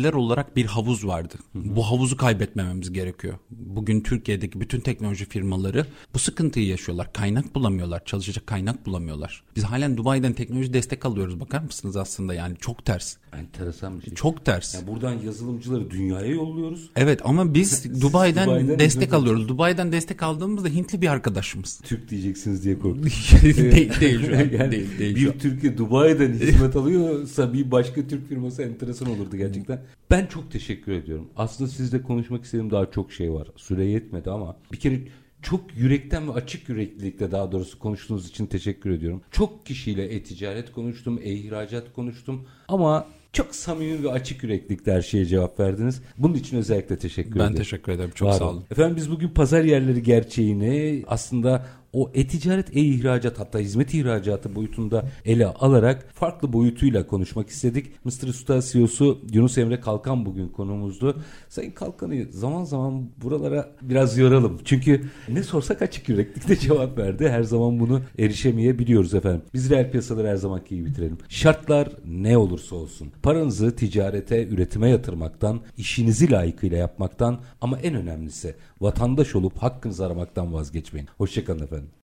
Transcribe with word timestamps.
geliştiriciler 0.00 0.12
olarak 0.12 0.56
bir 0.56 0.66
havuz 0.66 1.06
vardı. 1.06 1.34
Bu 1.54 1.82
havuzu 1.82 2.16
kaybetmememiz 2.16 2.92
gerekiyor. 2.92 3.34
Bugün 3.50 4.00
Türkiye'deki 4.00 4.60
bütün 4.60 4.80
teknoloji 4.80 5.24
firmaları 5.24 5.86
bu 6.14 6.18
sıkıntıyı 6.18 6.66
yaşıyorlar. 6.66 7.12
Kaynak 7.12 7.54
bulamıyorlar. 7.54 8.04
Çalışacak 8.04 8.46
kaynak 8.46 8.86
bulamıyorlar. 8.86 9.42
Biz 9.56 9.64
halen 9.64 9.96
Dubai'den 9.96 10.32
teknoloji 10.32 10.72
destek 10.72 11.06
alıyoruz. 11.06 11.40
Bakar 11.40 11.60
mısınız 11.60 11.96
aslında 11.96 12.34
yani 12.34 12.56
çok 12.60 12.84
ters. 12.84 13.16
Enteresan 13.32 13.98
bir 13.98 14.04
şey. 14.04 14.14
Çok 14.14 14.44
ters. 14.44 14.74
Yani 14.74 14.86
buradan 14.86 15.12
yazılımcıları 15.24 15.90
dünyaya 15.90 16.26
yolluyoruz. 16.26 16.90
Evet 16.96 17.20
ama 17.24 17.54
biz 17.54 17.84
Dubai'den, 18.02 18.46
Dubai'den 18.46 18.78
destek 18.78 19.14
alıyoruz. 19.14 19.48
Dubai'den 19.48 19.92
destek 19.92 20.22
aldığımızda 20.22 20.68
Hintli 20.68 21.02
bir 21.02 21.08
arkadaşımız. 21.08 21.80
Türk 21.84 22.10
diyeceksiniz 22.10 22.64
diye 22.64 22.78
korktum. 22.78 23.04
değil, 23.42 24.00
değil 24.00 24.26
şu 24.26 24.36
an. 24.36 24.40
Yani 24.60 24.72
değil, 24.72 24.98
değil 24.98 25.16
bir. 25.16 25.38
Türkiye 25.38 25.78
Dubai'den 25.78 26.32
hizmet 26.32 26.76
alıyorsa 26.76 27.52
bir 27.52 27.70
başka 27.70 28.06
Türk 28.06 28.28
firması 28.28 28.62
enteresan 28.62 29.10
olurdu 29.10 29.36
gerçekten. 29.36 29.79
Ben 30.10 30.26
çok 30.26 30.50
teşekkür 30.50 30.92
ediyorum. 30.92 31.28
Aslında 31.36 31.70
sizle 31.70 32.02
konuşmak 32.02 32.44
istediğim 32.44 32.70
daha 32.70 32.90
çok 32.90 33.12
şey 33.12 33.32
var. 33.32 33.48
Süre 33.56 33.84
yetmedi 33.84 34.30
ama 34.30 34.56
bir 34.72 34.76
kere 34.80 35.00
çok 35.42 35.76
yürekten 35.76 36.28
ve 36.28 36.32
açık 36.32 36.68
yüreklilikle 36.68 37.30
daha 37.30 37.52
doğrusu 37.52 37.78
konuştuğunuz 37.78 38.28
için 38.28 38.46
teşekkür 38.46 38.90
ediyorum. 38.90 39.22
Çok 39.30 39.66
kişiyle 39.66 40.04
e-ticaret 40.14 40.72
konuştum, 40.72 41.18
e-ihracat 41.22 41.92
konuştum 41.92 42.46
ama 42.68 43.06
çok 43.32 43.54
samimi 43.54 44.04
ve 44.04 44.10
açık 44.10 44.42
yüreklilikle 44.42 44.92
her 44.92 45.02
şeye 45.02 45.24
cevap 45.24 45.60
verdiniz. 45.60 46.02
Bunun 46.18 46.34
için 46.34 46.56
özellikle 46.56 46.98
teşekkür 46.98 47.34
Ben 47.34 47.44
ederim. 47.44 47.56
teşekkür 47.56 47.92
ederim. 47.92 48.10
Çok 48.14 48.28
Var 48.28 48.32
sağ 48.32 48.50
olun. 48.50 48.64
Efendim 48.70 48.96
biz 48.96 49.10
bugün 49.10 49.28
pazar 49.28 49.64
yerleri 49.64 50.02
gerçeğini 50.02 51.04
aslında 51.06 51.66
o 51.92 52.10
e-ticaret, 52.14 52.76
e-ihracat 52.76 53.38
hatta 53.38 53.58
hizmet 53.58 53.94
ihracatı 53.94 54.54
boyutunda 54.54 55.04
ele 55.24 55.46
alarak 55.46 56.06
farklı 56.14 56.52
boyutuyla 56.52 57.06
konuşmak 57.06 57.48
istedik. 57.48 58.04
Mr. 58.04 58.28
Usta 58.28 58.60
CEO'su 58.62 59.18
Yunus 59.32 59.58
Emre 59.58 59.80
Kalkan 59.80 60.26
bugün 60.26 60.48
konumuzdu. 60.48 61.22
Sayın 61.48 61.70
Kalkan'ı 61.70 62.26
zaman 62.30 62.64
zaman 62.64 63.10
buralara 63.22 63.68
biraz 63.82 64.18
yoralım. 64.18 64.60
Çünkü 64.64 65.02
ne 65.28 65.42
sorsak 65.42 65.82
açık 65.82 66.08
yüreklikle 66.08 66.56
cevap 66.56 66.98
verdi. 66.98 67.28
Her 67.28 67.42
zaman 67.42 67.80
bunu 67.80 68.00
erişemeyebiliyoruz 68.18 69.14
efendim. 69.14 69.42
Biz 69.54 69.70
reel 69.70 69.90
piyasaları 69.90 70.28
her 70.28 70.36
zamanki 70.36 70.76
gibi 70.76 70.86
bitirelim. 70.86 71.18
Şartlar 71.28 71.88
ne 72.04 72.36
olursa 72.38 72.76
olsun. 72.76 73.12
Paranızı 73.22 73.76
ticarete, 73.76 74.48
üretime 74.48 74.88
yatırmaktan, 74.88 75.60
işinizi 75.76 76.30
layıkıyla 76.30 76.78
yapmaktan 76.78 77.40
ama 77.60 77.78
en 77.78 77.94
önemlisi 77.94 78.54
vatandaş 78.80 79.36
olup 79.36 79.58
hakkınızı 79.58 80.06
aramaktan 80.06 80.52
vazgeçmeyin. 80.52 81.08
Hoşçakalın 81.18 81.64
efendim. 81.64 81.90